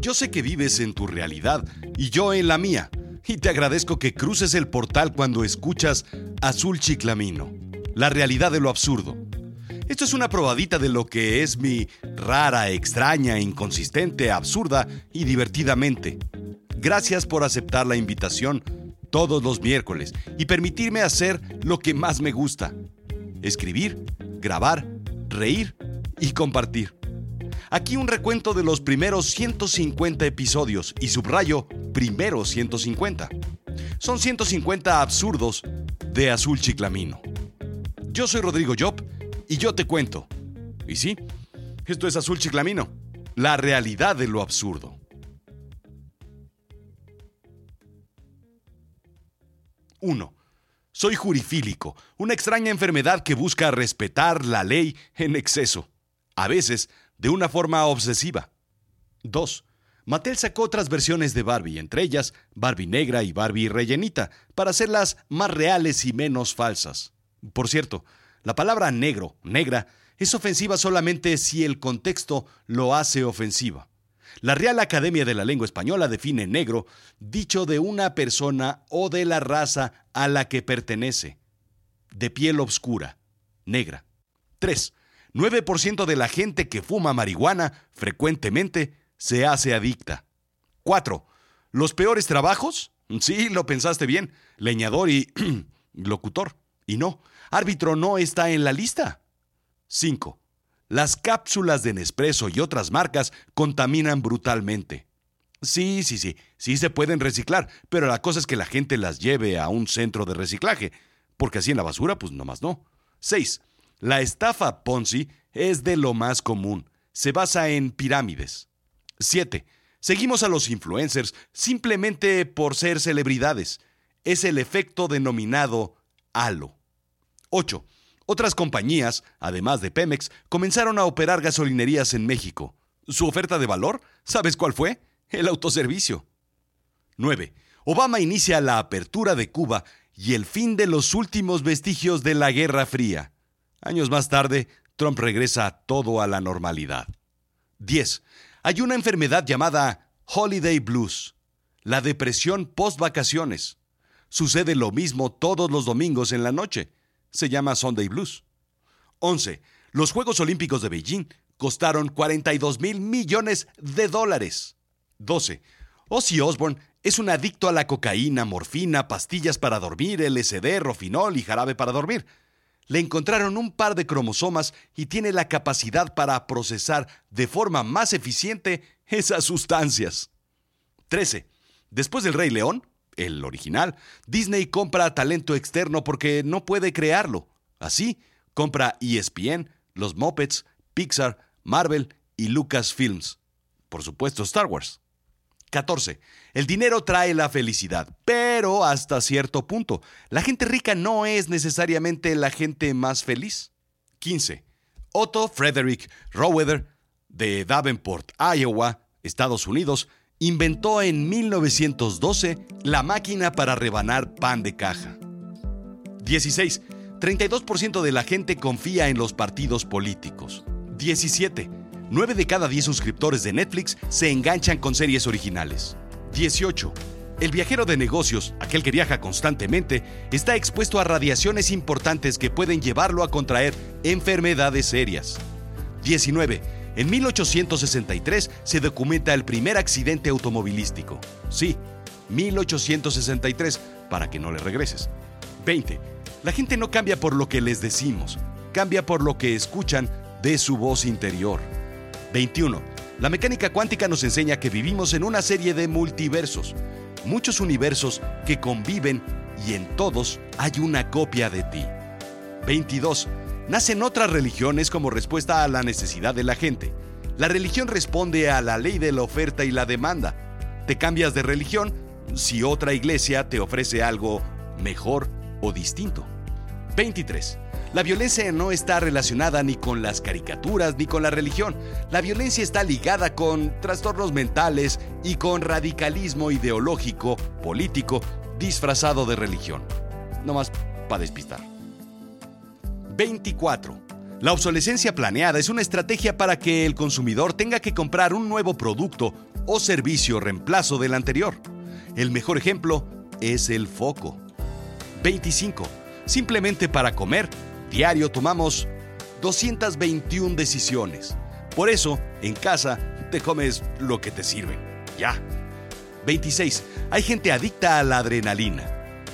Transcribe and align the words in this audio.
Yo 0.00 0.14
sé 0.14 0.30
que 0.30 0.42
vives 0.42 0.80
en 0.80 0.94
tu 0.94 1.06
realidad 1.06 1.64
y 1.96 2.10
yo 2.10 2.32
en 2.32 2.48
la 2.48 2.58
mía, 2.58 2.90
y 3.26 3.36
te 3.36 3.48
agradezco 3.48 3.98
que 3.98 4.14
cruces 4.14 4.54
el 4.54 4.68
portal 4.68 5.12
cuando 5.12 5.44
escuchas 5.44 6.04
Azul 6.42 6.80
Chiclamino, 6.80 7.52
la 7.94 8.10
realidad 8.10 8.50
de 8.50 8.60
lo 8.60 8.70
absurdo. 8.70 9.16
Esto 9.88 10.04
es 10.04 10.14
una 10.14 10.28
probadita 10.28 10.78
de 10.78 10.88
lo 10.88 11.06
que 11.06 11.42
es 11.42 11.58
mi 11.58 11.88
rara, 12.16 12.70
extraña, 12.70 13.38
inconsistente, 13.38 14.30
absurda 14.30 14.86
y 15.12 15.24
divertidamente. 15.24 16.18
Gracias 16.78 17.26
por 17.26 17.44
aceptar 17.44 17.86
la 17.86 17.96
invitación 17.96 18.64
todos 19.10 19.42
los 19.42 19.60
miércoles 19.60 20.12
y 20.38 20.46
permitirme 20.46 21.02
hacer 21.02 21.40
lo 21.62 21.78
que 21.78 21.94
más 21.94 22.20
me 22.20 22.32
gusta. 22.32 22.72
Escribir, 23.42 24.04
grabar, 24.40 24.86
reír 25.28 25.76
y 26.20 26.32
compartir. 26.32 26.99
Aquí 27.72 27.96
un 27.96 28.08
recuento 28.08 28.52
de 28.52 28.64
los 28.64 28.80
primeros 28.80 29.26
150 29.26 30.26
episodios 30.26 30.92
y 30.98 31.06
subrayo 31.06 31.68
primeros 31.92 32.48
150. 32.48 33.28
Son 34.00 34.18
150 34.18 35.00
absurdos 35.00 35.62
de 36.12 36.32
Azul 36.32 36.60
Chiclamino. 36.60 37.22
Yo 38.10 38.26
soy 38.26 38.40
Rodrigo 38.40 38.74
Job 38.76 39.00
y 39.48 39.56
yo 39.56 39.72
te 39.72 39.86
cuento. 39.86 40.26
Y 40.88 40.96
sí, 40.96 41.16
esto 41.86 42.08
es 42.08 42.16
Azul 42.16 42.40
Chiclamino, 42.40 42.88
la 43.36 43.56
realidad 43.56 44.16
de 44.16 44.26
lo 44.26 44.42
absurdo. 44.42 44.98
1. 50.00 50.34
Soy 50.90 51.14
jurifílico, 51.14 51.94
una 52.16 52.34
extraña 52.34 52.72
enfermedad 52.72 53.22
que 53.22 53.34
busca 53.34 53.70
respetar 53.70 54.44
la 54.44 54.64
ley 54.64 54.96
en 55.14 55.36
exceso, 55.36 55.88
a 56.34 56.48
veces 56.48 56.90
de 57.20 57.28
una 57.28 57.48
forma 57.48 57.84
obsesiva. 57.84 58.50
2. 59.22 59.64
Mattel 60.06 60.38
sacó 60.38 60.62
otras 60.62 60.88
versiones 60.88 61.34
de 61.34 61.42
Barbie, 61.42 61.78
entre 61.78 62.02
ellas 62.02 62.32
Barbie 62.54 62.86
negra 62.86 63.22
y 63.22 63.32
Barbie 63.32 63.68
rellenita, 63.68 64.30
para 64.54 64.70
hacerlas 64.70 65.18
más 65.28 65.50
reales 65.50 66.06
y 66.06 66.14
menos 66.14 66.54
falsas. 66.54 67.12
Por 67.52 67.68
cierto, 67.68 68.04
la 68.42 68.54
palabra 68.54 68.90
negro, 68.90 69.36
negra, 69.42 69.86
es 70.16 70.34
ofensiva 70.34 70.78
solamente 70.78 71.36
si 71.36 71.64
el 71.64 71.78
contexto 71.78 72.46
lo 72.66 72.94
hace 72.94 73.22
ofensiva. 73.22 73.88
La 74.40 74.54
Real 74.54 74.78
Academia 74.78 75.26
de 75.26 75.34
la 75.34 75.44
Lengua 75.44 75.66
Española 75.66 76.08
define 76.08 76.46
negro 76.46 76.86
dicho 77.18 77.66
de 77.66 77.78
una 77.78 78.14
persona 78.14 78.82
o 78.88 79.10
de 79.10 79.26
la 79.26 79.40
raza 79.40 80.06
a 80.14 80.28
la 80.28 80.48
que 80.48 80.62
pertenece. 80.62 81.38
De 82.14 82.30
piel 82.30 82.60
oscura, 82.60 83.18
negra. 83.66 84.04
3. 84.58 84.94
9% 85.34 86.04
de 86.04 86.16
la 86.16 86.28
gente 86.28 86.68
que 86.68 86.82
fuma 86.82 87.12
marihuana 87.12 87.72
frecuentemente 87.92 88.94
se 89.16 89.46
hace 89.46 89.74
adicta. 89.74 90.24
4. 90.82 91.26
¿Los 91.72 91.94
peores 91.94 92.26
trabajos? 92.26 92.92
Sí, 93.20 93.48
lo 93.48 93.66
pensaste 93.66 94.06
bien. 94.06 94.32
Leñador 94.56 95.10
y 95.10 95.32
locutor. 95.94 96.54
Y 96.86 96.96
no, 96.96 97.20
árbitro 97.50 97.96
no 97.96 98.18
está 98.18 98.50
en 98.50 98.62
la 98.62 98.72
lista. 98.72 99.20
5. 99.88 100.38
Las 100.88 101.16
cápsulas 101.16 101.82
de 101.82 101.92
Nespresso 101.92 102.48
y 102.48 102.60
otras 102.60 102.92
marcas 102.92 103.32
contaminan 103.54 104.22
brutalmente. 104.22 105.08
Sí, 105.62 106.04
sí, 106.04 106.18
sí, 106.18 106.36
sí 106.56 106.76
se 106.76 106.88
pueden 106.88 107.20
reciclar, 107.20 107.68
pero 107.88 108.06
la 108.06 108.22
cosa 108.22 108.38
es 108.38 108.46
que 108.46 108.56
la 108.56 108.64
gente 108.64 108.96
las 108.96 109.18
lleve 109.18 109.58
a 109.58 109.68
un 109.68 109.88
centro 109.88 110.24
de 110.24 110.34
reciclaje, 110.34 110.92
porque 111.36 111.58
así 111.58 111.70
en 111.70 111.76
la 111.76 111.82
basura, 111.82 112.18
pues 112.18 112.32
nomás 112.32 112.62
no. 112.62 112.84
6. 113.18 113.60
La 114.00 114.22
estafa 114.22 114.82
Ponzi 114.82 115.28
es 115.52 115.84
de 115.84 115.96
lo 115.96 116.14
más 116.14 116.40
común. 116.40 116.88
Se 117.12 117.32
basa 117.32 117.68
en 117.68 117.90
pirámides. 117.90 118.68
7. 119.18 119.66
Seguimos 120.00 120.42
a 120.42 120.48
los 120.48 120.70
influencers 120.70 121.34
simplemente 121.52 122.46
por 122.46 122.74
ser 122.74 122.98
celebridades. 122.98 123.80
Es 124.24 124.44
el 124.44 124.56
efecto 124.56 125.06
denominado 125.06 125.96
halo. 126.32 126.78
8. 127.50 127.84
Otras 128.24 128.54
compañías, 128.54 129.22
además 129.38 129.82
de 129.82 129.90
Pemex, 129.90 130.30
comenzaron 130.48 130.98
a 130.98 131.04
operar 131.04 131.42
gasolinerías 131.42 132.14
en 132.14 132.26
México. 132.26 132.74
¿Su 133.06 133.26
oferta 133.26 133.58
de 133.58 133.66
valor? 133.66 134.00
¿Sabes 134.24 134.56
cuál 134.56 134.72
fue? 134.72 135.02
El 135.28 135.46
autoservicio. 135.46 136.26
9. 137.18 137.52
Obama 137.84 138.20
inicia 138.20 138.62
la 138.62 138.78
apertura 138.78 139.34
de 139.34 139.50
Cuba 139.50 139.84
y 140.14 140.34
el 140.34 140.46
fin 140.46 140.76
de 140.76 140.86
los 140.86 141.12
últimos 141.14 141.62
vestigios 141.62 142.22
de 142.22 142.34
la 142.34 142.50
Guerra 142.50 142.86
Fría. 142.86 143.32
Años 143.80 144.10
más 144.10 144.28
tarde, 144.28 144.68
Trump 144.96 145.18
regresa 145.18 145.82
todo 145.86 146.20
a 146.20 146.26
la 146.26 146.40
normalidad. 146.40 147.08
10. 147.78 148.22
Hay 148.62 148.80
una 148.80 148.94
enfermedad 148.94 149.46
llamada 149.46 150.10
Holiday 150.26 150.78
Blues, 150.80 151.34
la 151.82 152.00
depresión 152.00 152.66
post-vacaciones. 152.66 153.78
Sucede 154.28 154.74
lo 154.74 154.90
mismo 154.90 155.32
todos 155.32 155.70
los 155.70 155.86
domingos 155.86 156.32
en 156.32 156.42
la 156.42 156.52
noche 156.52 156.92
se 157.30 157.48
llama 157.48 157.74
Sunday 157.74 158.08
Blues. 158.08 158.44
11. 159.20 159.62
Los 159.92 160.12
Juegos 160.12 160.40
Olímpicos 160.40 160.82
de 160.82 160.88
Beijing 160.88 161.24
costaron 161.56 162.08
42 162.08 162.80
mil 162.80 163.00
millones 163.00 163.68
de 163.78 164.08
dólares. 164.08 164.76
12. 165.18 165.62
Ozzy 166.08 166.40
Osbourne 166.40 166.78
es 167.02 167.18
un 167.18 167.30
adicto 167.30 167.68
a 167.68 167.72
la 167.72 167.86
cocaína, 167.86 168.44
morfina, 168.44 169.08
pastillas 169.08 169.58
para 169.58 169.78
dormir, 169.78 170.20
LSD, 170.20 170.80
rofinol 170.80 171.36
y 171.36 171.42
jarabe 171.42 171.74
para 171.74 171.92
dormir. 171.92 172.26
Le 172.90 172.98
encontraron 172.98 173.56
un 173.56 173.70
par 173.70 173.94
de 173.94 174.04
cromosomas 174.04 174.74
y 174.96 175.06
tiene 175.06 175.30
la 175.32 175.46
capacidad 175.46 176.12
para 176.12 176.48
procesar 176.48 177.06
de 177.30 177.46
forma 177.46 177.84
más 177.84 178.12
eficiente 178.12 178.82
esas 179.06 179.44
sustancias. 179.44 180.32
13. 181.06 181.46
Después 181.90 182.24
del 182.24 182.34
Rey 182.34 182.50
León, 182.50 182.84
el 183.14 183.44
original, 183.44 183.94
Disney 184.26 184.66
compra 184.66 185.14
talento 185.14 185.54
externo 185.54 186.02
porque 186.02 186.42
no 186.44 186.64
puede 186.64 186.92
crearlo. 186.92 187.46
Así, 187.78 188.18
compra 188.54 188.98
ESPN, 189.00 189.70
los 189.94 190.16
Muppets, 190.16 190.66
Pixar, 190.92 191.38
Marvel 191.62 192.12
y 192.36 192.48
Lucasfilms. 192.48 193.38
Por 193.88 194.02
supuesto, 194.02 194.42
Star 194.42 194.66
Wars. 194.66 195.00
14. 195.70 196.20
El 196.52 196.66
dinero 196.66 197.02
trae 197.02 197.32
la 197.34 197.48
felicidad, 197.48 198.16
pero 198.24 198.84
hasta 198.84 199.20
cierto 199.20 199.66
punto. 199.66 200.02
La 200.28 200.42
gente 200.42 200.64
rica 200.64 200.94
no 200.94 201.26
es 201.26 201.48
necesariamente 201.48 202.34
la 202.34 202.50
gente 202.50 202.92
más 202.94 203.24
feliz. 203.24 203.72
15. 204.18 204.64
Otto 205.12 205.48
Frederick 205.48 206.10
Roweather, 206.32 206.86
de 207.28 207.64
Davenport, 207.64 208.32
Iowa, 208.38 209.06
Estados 209.22 209.66
Unidos, 209.66 210.08
inventó 210.38 211.02
en 211.02 211.28
1912 211.28 212.58
la 212.82 213.02
máquina 213.02 213.52
para 213.52 213.74
rebanar 213.74 214.34
pan 214.34 214.62
de 214.62 214.76
caja. 214.76 215.16
16. 216.24 216.82
32% 217.20 218.02
de 218.02 218.12
la 218.12 218.24
gente 218.24 218.56
confía 218.56 219.08
en 219.08 219.18
los 219.18 219.32
partidos 219.32 219.84
políticos. 219.84 220.64
17. 220.96 221.79
9 222.10 222.34
de 222.34 222.46
cada 222.46 222.66
10 222.66 222.84
suscriptores 222.84 223.44
de 223.44 223.52
Netflix 223.52 223.96
se 224.08 224.32
enganchan 224.32 224.78
con 224.78 224.96
series 224.96 225.28
originales. 225.28 225.96
18. 226.34 226.92
El 227.40 227.52
viajero 227.52 227.84
de 227.84 227.96
negocios, 227.96 228.52
aquel 228.58 228.82
que 228.82 228.90
viaja 228.90 229.20
constantemente, 229.20 230.02
está 230.32 230.56
expuesto 230.56 230.98
a 230.98 231.04
radiaciones 231.04 231.70
importantes 231.70 232.36
que 232.36 232.50
pueden 232.50 232.82
llevarlo 232.82 233.22
a 233.22 233.30
contraer 233.30 233.74
enfermedades 234.02 234.86
serias. 234.86 235.38
19 236.02 236.60
en 236.96 237.08
1863 237.08 238.50
se 238.64 238.80
documenta 238.80 239.32
el 239.32 239.44
primer 239.44 239.78
accidente 239.78 240.30
automovilístico. 240.30 241.20
Sí, 241.48 241.76
1863, 242.28 243.80
para 244.10 244.28
que 244.28 244.40
no 244.40 244.50
le 244.50 244.58
regreses. 244.58 245.08
20. 245.64 246.00
La 246.42 246.50
gente 246.50 246.76
no 246.76 246.90
cambia 246.90 247.18
por 247.18 247.36
lo 247.36 247.48
que 247.48 247.60
les 247.60 247.80
decimos, 247.80 248.38
cambia 248.72 249.06
por 249.06 249.22
lo 249.22 249.38
que 249.38 249.54
escuchan 249.54 250.10
de 250.42 250.58
su 250.58 250.76
voz 250.76 251.04
interior. 251.04 251.60
21. 252.32 252.80
La 253.20 253.28
mecánica 253.28 253.70
cuántica 253.70 254.08
nos 254.08 254.24
enseña 254.24 254.58
que 254.58 254.70
vivimos 254.70 255.12
en 255.14 255.24
una 255.24 255.42
serie 255.42 255.74
de 255.74 255.88
multiversos, 255.88 256.74
muchos 257.24 257.60
universos 257.60 258.22
que 258.46 258.60
conviven 258.60 259.22
y 259.66 259.74
en 259.74 259.86
todos 259.96 260.40
hay 260.58 260.72
una 260.80 261.10
copia 261.10 261.50
de 261.50 261.62
ti. 261.64 261.84
22 262.66 263.28
nacen 263.68 264.02
otras 264.02 264.30
religiones 264.30 264.90
como 264.90 265.10
respuesta 265.10 265.62
a 265.62 265.68
la 265.68 265.82
necesidad 265.82 266.34
de 266.34 266.44
la 266.44 266.54
gente. 266.54 266.92
La 267.36 267.48
religión 267.48 267.88
responde 267.88 268.50
a 268.50 268.60
la 268.62 268.78
ley 268.78 268.98
de 268.98 269.12
la 269.12 269.22
oferta 269.22 269.64
y 269.64 269.70
la 269.70 269.86
demanda. 269.86 270.34
Te 270.86 270.98
cambias 270.98 271.34
de 271.34 271.42
religión 271.42 271.92
si 272.34 272.62
otra 272.62 272.92
iglesia 272.92 273.48
te 273.48 273.60
ofrece 273.60 274.02
algo 274.02 274.42
mejor 274.82 275.28
o 275.60 275.72
distinto. 275.72 276.26
23. 276.96 277.58
La 277.92 278.04
violencia 278.04 278.52
no 278.52 278.70
está 278.70 279.00
relacionada 279.00 279.64
ni 279.64 279.74
con 279.74 280.00
las 280.00 280.20
caricaturas 280.20 280.94
ni 280.96 281.06
con 281.06 281.24
la 281.24 281.30
religión. 281.30 281.74
La 282.12 282.20
violencia 282.20 282.62
está 282.62 282.84
ligada 282.84 283.34
con 283.34 283.72
trastornos 283.80 284.32
mentales 284.32 285.00
y 285.24 285.34
con 285.34 285.60
radicalismo 285.60 286.52
ideológico, 286.52 287.36
político, 287.64 288.20
disfrazado 288.60 289.26
de 289.26 289.34
religión. 289.34 289.82
No 290.44 290.54
más 290.54 290.70
para 291.08 291.22
despistar. 291.22 291.58
24. 293.16 293.98
La 294.40 294.52
obsolescencia 294.52 295.12
planeada 295.12 295.58
es 295.58 295.68
una 295.68 295.82
estrategia 295.82 296.38
para 296.38 296.60
que 296.60 296.86
el 296.86 296.94
consumidor 296.94 297.54
tenga 297.54 297.80
que 297.80 297.92
comprar 297.92 298.34
un 298.34 298.48
nuevo 298.48 298.74
producto 298.74 299.34
o 299.66 299.80
servicio 299.80 300.38
reemplazo 300.38 300.96
del 300.96 301.12
anterior. 301.12 301.56
El 302.14 302.30
mejor 302.30 302.56
ejemplo 302.56 303.04
es 303.40 303.68
el 303.68 303.88
foco. 303.88 304.38
25. 305.24 305.86
Simplemente 306.24 306.88
para 306.88 307.16
comer, 307.16 307.48
diario 307.90 308.30
tomamos 308.30 308.88
221 309.42 310.54
decisiones. 310.54 311.36
Por 311.74 311.90
eso, 311.90 312.18
en 312.42 312.54
casa, 312.54 312.98
te 313.30 313.40
comes 313.40 313.82
lo 313.98 314.20
que 314.20 314.30
te 314.30 314.42
sirven. 314.42 314.78
Ya. 315.18 315.40
26. 316.26 316.82
Hay 317.10 317.22
gente 317.22 317.52
adicta 317.52 317.98
a 317.98 318.02
la 318.02 318.18
adrenalina. 318.18 318.84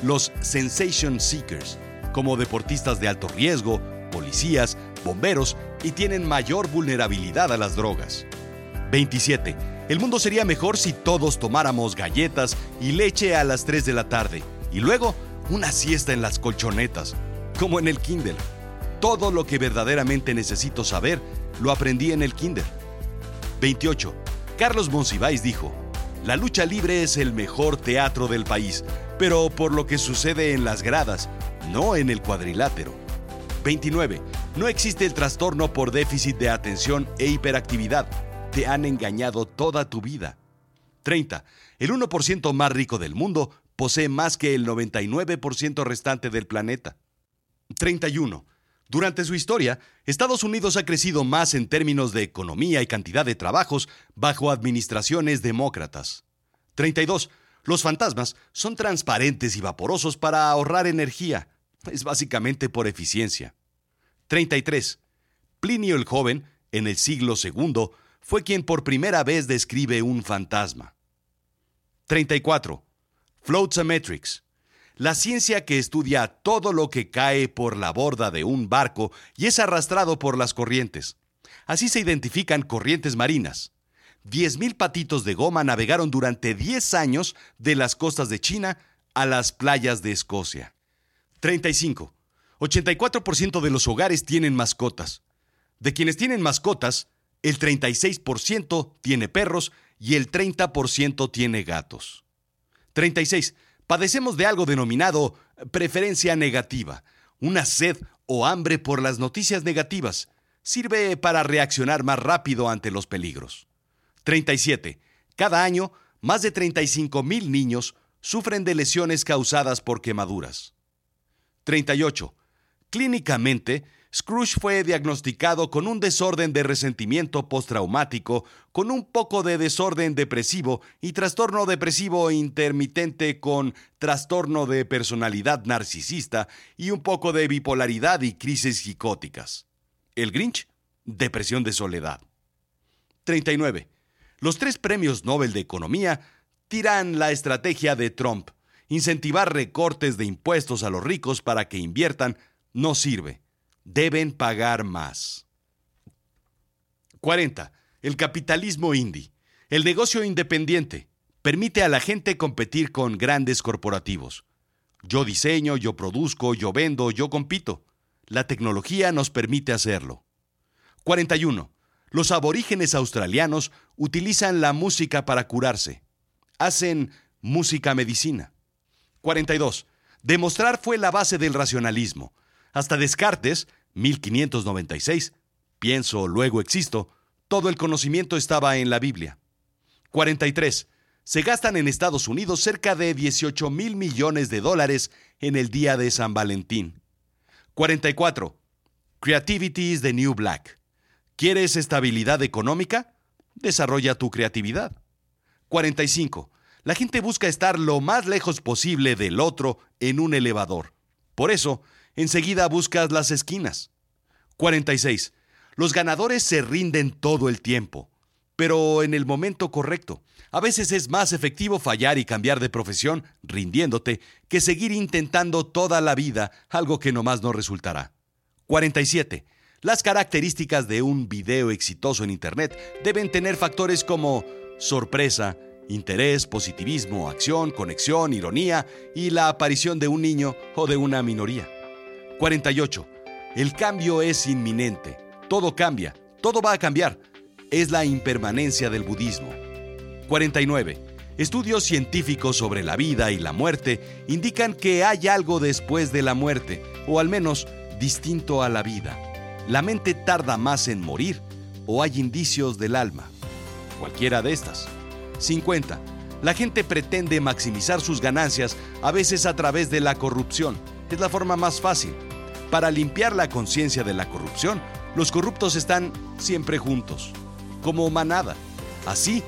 Los 0.03 0.33
sensation 0.41 1.21
seekers, 1.21 1.79
como 2.13 2.37
deportistas 2.37 3.01
de 3.01 3.09
alto 3.09 3.29
riesgo, 3.29 3.81
policías, 4.11 4.77
bomberos 5.05 5.57
y 5.83 5.93
tienen 5.93 6.27
mayor 6.27 6.69
vulnerabilidad 6.69 7.53
a 7.53 7.57
las 7.57 7.77
drogas. 7.77 8.27
27. 8.91 9.57
El 9.89 10.01
mundo 10.01 10.19
sería 10.19 10.45
mejor 10.45 10.77
si 10.77 10.93
todos 10.93 11.39
tomáramos 11.39 11.95
galletas 11.95 12.57
y 12.81 12.93
leche 12.93 13.37
a 13.37 13.45
las 13.45 13.65
3 13.65 13.85
de 13.85 13.93
la 13.93 14.09
tarde 14.09 14.43
y 14.73 14.81
luego 14.81 15.15
una 15.49 15.71
siesta 15.71 16.13
en 16.13 16.23
las 16.23 16.39
colchonetas, 16.39 17.15
como 17.57 17.79
en 17.79 17.89
el 17.89 17.99
Kindle. 17.99 18.37
Todo 19.01 19.31
lo 19.31 19.47
que 19.47 19.59
verdaderamente 19.59 20.35
necesito 20.35 20.85
saber 20.85 21.21
lo 21.61 21.71
aprendí 21.71 22.13
en 22.13 22.23
el 22.23 22.35
Kinder. 22.35 22.65
28. 23.61 24.15
Carlos 24.59 24.91
Monsiváis 24.91 25.43
dijo, 25.43 25.73
la 26.25 26.37
lucha 26.37 26.67
libre 26.67 27.03
es 27.03 27.17
el 27.17 27.33
mejor 27.33 27.77
teatro 27.77 28.27
del 28.27 28.45
país, 28.45 28.85
pero 29.19 29.49
por 29.49 29.73
lo 29.73 29.87
que 29.87 29.99
sucede 29.99 30.53
en 30.53 30.65
las 30.65 30.83
gradas, 30.83 31.29
no 31.71 31.97
en 31.97 32.11
el 32.11 32.21
cuadrilátero. 32.21 32.93
29. 33.65 34.21
No 34.57 34.69
existe 34.69 35.05
el 35.07 35.15
trastorno 35.15 35.73
por 35.73 35.91
déficit 35.91 36.37
de 36.39 36.51
atención 36.51 37.09
e 37.19 37.27
hiperactividad. 37.27 38.07
Te 38.53 38.67
han 38.67 38.85
engañado 38.85 39.45
toda 39.45 39.91
tu 39.91 40.01
vida. 40.01 40.37
30. 41.03 41.45
El 41.79 41.91
1% 41.91 42.53
más 42.53 42.73
rico 42.73 42.99
del 42.99 43.15
mundo 43.15 43.51
posee 43.77 44.09
más 44.09 44.37
que 44.37 44.55
el 44.55 44.67
99% 44.67 45.85
restante 45.85 46.31
del 46.31 46.47
planeta. 46.47 46.97
31. 47.75 48.47
Durante 48.89 49.25
su 49.25 49.35
historia, 49.35 49.81
Estados 50.05 50.45
Unidos 50.45 50.77
ha 50.77 50.85
crecido 50.85 51.25
más 51.25 51.55
en 51.55 51.69
términos 51.69 52.13
de 52.13 52.23
economía 52.23 52.83
y 52.83 52.87
cantidad 52.87 53.27
de 53.27 53.35
trabajos 53.35 53.89
bajo 54.15 54.51
administraciones 54.51 55.43
demócratas. 55.43 56.25
32. 56.77 57.31
Los 57.65 57.83
fantasmas 57.83 58.37
son 58.53 58.77
transparentes 58.77 59.57
y 59.57 59.61
vaporosos 59.61 60.17
para 60.17 60.51
ahorrar 60.51 60.87
energía. 60.87 61.49
Es 61.91 62.05
básicamente 62.05 62.69
por 62.69 62.87
eficiencia. 62.87 63.55
33. 64.29 65.01
Plinio 65.59 65.97
el 65.97 66.05
Joven, 66.05 66.45
en 66.71 66.87
el 66.87 66.97
siglo 66.97 67.35
II, 67.43 67.91
fue 68.21 68.45
quien 68.45 68.63
por 68.63 68.85
primera 68.85 69.25
vez 69.25 69.49
describe 69.49 70.03
un 70.03 70.23
fantasma. 70.23 70.95
34. 72.07 72.85
Floatsametrics 73.43 74.46
la 74.97 75.15
ciencia 75.15 75.67
que 75.67 75.79
estudia 75.79 76.27
todo 76.27 76.73
lo 76.73 76.89
que 76.89 77.11
cae 77.11 77.49
por 77.49 77.77
la 77.77 77.93
borda 77.93 78.31
de 78.31 78.45
un 78.45 78.71
barco 78.71 79.13
y 79.37 79.47
es 79.47 79.59
arrastrado 79.59 80.19
por 80.19 80.39
las 80.39 80.55
corrientes. 80.55 81.19
Así 81.67 81.89
se 81.91 82.01
identifican 82.01 82.63
corrientes 82.63 83.15
marinas. 83.15 83.73
10.000 84.25 84.77
patitos 84.77 85.25
de 85.25 85.35
goma 85.35 85.65
navegaron 85.65 86.11
durante 86.11 86.55
10 86.55 86.95
años 86.95 87.37
de 87.59 87.77
las 87.77 87.95
costas 87.95 88.31
de 88.31 88.41
China 88.41 88.79
a 89.15 89.27
las 89.27 89.53
playas 89.53 90.01
de 90.03 90.13
Escocia. 90.13 90.75
35. 91.41 92.15
84% 92.59 93.61
de 93.61 93.71
los 93.71 93.87
hogares 93.87 94.25
tienen 94.25 94.55
mascotas. 94.55 95.23
De 95.79 95.93
quienes 95.93 96.17
tienen 96.17 96.41
mascotas, 96.41 97.09
el 97.43 97.59
36% 97.59 98.95
tiene 99.03 99.29
perros 99.29 99.73
y 99.99 100.15
el 100.15 100.31
30% 100.31 101.31
tiene 101.31 101.65
gatos. 101.65 102.25
36 102.95 103.55
padecemos 103.87 104.37
de 104.37 104.47
algo 104.47 104.67
denominado 104.67 105.35
preferencia 105.71 106.37
negativa, 106.37 107.05
una 107.41 107.65
sed 107.65 107.97
o 108.27 108.47
hambre 108.47 108.79
por 108.79 109.01
las 109.01 109.19
noticias 109.19 109.65
negativas. 109.65 110.29
Sirve 110.63 111.17
para 111.17 111.43
reaccionar 111.43 112.03
más 112.03 112.19
rápido 112.19 112.69
ante 112.69 112.91
los 112.91 113.07
peligros. 113.07 113.69
37. 114.25 114.99
Cada 115.37 115.63
año, 115.63 115.93
más 116.21 116.43
de 116.43 116.51
35 116.51 117.23
mil 117.23 117.53
niños 117.53 117.95
sufren 118.21 118.65
de 118.65 118.75
lesiones 118.75 119.25
causadas 119.25 119.81
por 119.81 120.03
quemaduras. 120.03 120.75
38. 121.65 122.35
Clínicamente, 122.91 123.85
Scrooge 124.17 124.59
fue 124.59 124.83
diagnosticado 124.83 125.71
con 125.71 125.87
un 125.87 126.01
desorden 126.01 126.55
de 126.55 126.63
resentimiento 126.63 127.51
postraumático, 127.51 128.47
con 128.73 128.91
un 128.91 129.05
poco 129.05 129.43
de 129.43 129.59
desorden 129.59 130.15
depresivo 130.15 130.81
y 131.03 131.13
trastorno 131.13 131.67
depresivo 131.67 132.31
intermitente 132.31 133.41
con 133.41 133.75
trastorno 133.99 134.65
de 134.65 134.87
personalidad 134.87 135.67
narcisista 135.67 136.49
y 136.79 136.93
un 136.93 137.03
poco 137.03 137.35
de 137.35 137.47
bipolaridad 137.47 138.23
y 138.23 138.33
crisis 138.33 138.79
psicóticas. 138.79 139.67
El 140.15 140.33
Grinch, 140.33 140.67
depresión 141.05 141.63
de 141.63 141.75
soledad. 141.75 142.23
39. 143.25 143.87
Los 144.39 144.57
tres 144.57 144.79
premios 144.79 145.27
Nobel 145.27 145.53
de 145.53 145.61
Economía 145.61 146.23
tiran 146.69 147.19
la 147.19 147.33
estrategia 147.33 147.97
de 147.97 148.09
Trump. 148.09 148.49
Incentivar 148.89 149.53
recortes 149.53 150.17
de 150.17 150.25
impuestos 150.25 150.85
a 150.85 150.89
los 150.91 151.05
ricos 151.05 151.43
para 151.43 151.69
que 151.69 151.77
inviertan 151.77 152.39
no 152.73 152.95
sirve 152.95 153.43
deben 153.87 154.33
pagar 154.33 154.85
más. 154.85 155.47
40. 157.21 157.73
El 158.03 158.17
capitalismo 158.17 158.95
indie. 158.95 159.33
El 159.71 159.85
negocio 159.85 160.23
independiente 160.25 161.09
permite 161.41 161.83
a 161.83 161.89
la 161.89 162.01
gente 162.01 162.37
competir 162.37 162.93
con 162.93 163.17
grandes 163.17 163.63
corporativos. 163.63 164.45
Yo 165.03 165.25
diseño, 165.25 165.77
yo 165.77 165.95
produzco, 165.97 166.55
yo 166.55 166.73
vendo, 166.73 167.11
yo 167.13 167.31
compito. 167.31 167.85
La 168.27 168.49
tecnología 168.49 169.13
nos 169.13 169.31
permite 169.31 169.73
hacerlo. 169.73 170.25
41. 171.05 171.73
Los 172.11 172.33
aborígenes 172.33 172.95
australianos 172.95 173.71
utilizan 173.95 174.61
la 174.61 174.73
música 174.73 175.25
para 175.25 175.47
curarse. 175.47 176.03
Hacen 176.59 177.13
música 177.41 177.95
medicina. 177.95 178.53
42. 179.21 179.87
Demostrar 180.23 180.81
fue 180.83 180.99
la 180.99 181.13
base 181.13 181.39
del 181.39 181.55
racionalismo. 181.55 182.35
Hasta 182.77 182.99
Descartes 182.99 183.69
1596, 183.95 185.33
pienso, 185.79 186.29
luego 186.29 186.61
existo, 186.61 187.09
todo 187.49 187.71
el 187.71 187.77
conocimiento 187.77 188.37
estaba 188.37 188.77
en 188.77 188.91
la 188.91 188.99
Biblia. 188.99 189.39
43. 190.11 190.87
Se 191.25 191.41
gastan 191.41 191.79
en 191.79 191.89
Estados 191.89 192.29
Unidos 192.29 192.61
cerca 192.61 192.95
de 192.95 193.15
18 193.15 193.71
mil 193.71 193.97
millones 193.97 194.51
de 194.51 194.61
dólares 194.61 195.11
en 195.41 195.57
el 195.57 195.71
día 195.71 195.97
de 195.97 196.11
San 196.11 196.35
Valentín. 196.35 197.01
44. 197.73 198.59
Creativity 199.21 199.93
is 199.93 200.03
the 200.03 200.13
new 200.13 200.35
black. 200.35 200.79
¿Quieres 201.37 201.77
estabilidad 201.77 202.43
económica? 202.43 203.15
Desarrolla 203.55 204.17
tu 204.17 204.31
creatividad. 204.31 205.01
45. 205.71 206.51
La 206.83 206.95
gente 206.95 207.23
busca 207.23 207.49
estar 207.49 207.79
lo 207.79 208.03
más 208.03 208.27
lejos 208.27 208.61
posible 208.61 209.17
del 209.17 209.41
otro 209.41 209.79
en 209.99 210.21
un 210.21 210.35
elevador. 210.35 210.93
Por 211.35 211.51
eso, 211.51 211.81
enseguida 212.17 212.67
buscas 212.69 213.13
las 213.13 213.31
esquinas. 213.31 213.91
46. 214.57 215.33
Los 215.77 215.93
ganadores 215.93 216.43
se 216.43 216.63
rinden 216.63 217.11
todo 217.11 217.49
el 217.49 217.61
tiempo, 217.61 218.11
pero 218.57 219.03
en 219.03 219.15
el 219.15 219.27
momento 219.27 219.71
correcto. 219.71 220.23
A 220.51 220.61
veces 220.61 220.91
es 220.91 221.11
más 221.11 221.33
efectivo 221.33 221.79
fallar 221.79 222.17
y 222.17 222.25
cambiar 222.25 222.61
de 222.61 222.71
profesión 222.71 223.25
rindiéndote 223.43 224.21
que 224.49 224.61
seguir 224.61 224.93
intentando 224.93 225.67
toda 225.67 226.01
la 226.01 226.15
vida 226.15 226.51
algo 226.71 226.99
que 226.99 227.13
nomás 227.13 227.43
no 227.43 227.53
resultará. 227.53 228.13
47. 228.67 229.45
Las 229.83 230.03
características 230.03 230.89
de 230.89 231.03
un 231.03 231.29
video 231.29 231.71
exitoso 231.71 232.25
en 232.25 232.31
Internet 232.31 232.77
deben 233.05 233.31
tener 233.31 233.57
factores 233.57 234.03
como 234.03 234.45
sorpresa, 234.79 235.57
interés, 235.89 236.47
positivismo, 236.47 237.29
acción, 237.29 237.71
conexión, 237.71 238.33
ironía 238.33 238.87
y 239.15 239.31
la 239.31 239.49
aparición 239.49 239.99
de 239.99 240.09
un 240.09 240.23
niño 240.23 240.57
o 240.75 240.87
de 240.87 240.97
una 240.97 241.23
minoría. 241.23 241.69
48. 242.39 243.07
El 243.57 243.73
cambio 243.73 244.21
es 244.21 244.47
inminente. 244.47 245.17
Todo 245.49 245.75
cambia. 245.75 246.15
Todo 246.43 246.61
va 246.61 246.73
a 246.73 246.79
cambiar. 246.79 247.19
Es 247.71 247.91
la 247.91 248.05
impermanencia 248.05 248.91
del 248.91 249.03
budismo. 249.03 249.49
49. 250.29 250.99
Estudios 251.39 251.85
científicos 251.85 252.57
sobre 252.57 252.83
la 252.83 252.97
vida 252.97 253.31
y 253.31 253.39
la 253.39 253.53
muerte 253.53 254.25
indican 254.29 254.75
que 254.75 255.05
hay 255.05 255.29
algo 255.29 255.61
después 255.61 256.13
de 256.13 256.23
la 256.23 256.35
muerte, 256.35 256.83
o 257.07 257.21
al 257.21 257.29
menos 257.29 257.67
distinto 257.99 258.63
a 258.63 258.69
la 258.69 258.83
vida. 258.83 259.19
La 259.69 259.83
mente 259.83 260.15
tarda 260.15 260.57
más 260.57 260.89
en 260.89 261.01
morir 261.01 261.41
o 261.87 262.03
hay 262.03 262.21
indicios 262.21 262.79
del 262.79 262.97
alma. 262.97 263.31
Cualquiera 263.99 264.43
de 264.43 264.53
estas. 264.53 264.89
50. 265.39 265.99
La 266.43 266.53
gente 266.53 266.85
pretende 266.85 267.41
maximizar 267.41 268.01
sus 268.01 268.21
ganancias 268.21 268.77
a 269.03 269.11
veces 269.11 269.47
a 269.47 269.57
través 269.57 269.91
de 269.91 270.01
la 270.01 270.15
corrupción. 270.15 270.77
Es 271.11 271.21
la 271.21 271.29
forma 271.29 271.57
más 271.57 271.81
fácil. 271.81 272.15
Para 272.71 272.91
limpiar 272.91 273.35
la 273.35 273.49
conciencia 273.49 274.03
de 274.03 274.15
la 274.15 274.29
corrupción, 274.29 274.81
los 275.15 275.31
corruptos 275.33 275.77
están 275.77 276.13
siempre 276.39 276.79
juntos, 276.79 277.33
como 277.83 278.11
manada. 278.11 278.55
Así, 279.07 279.43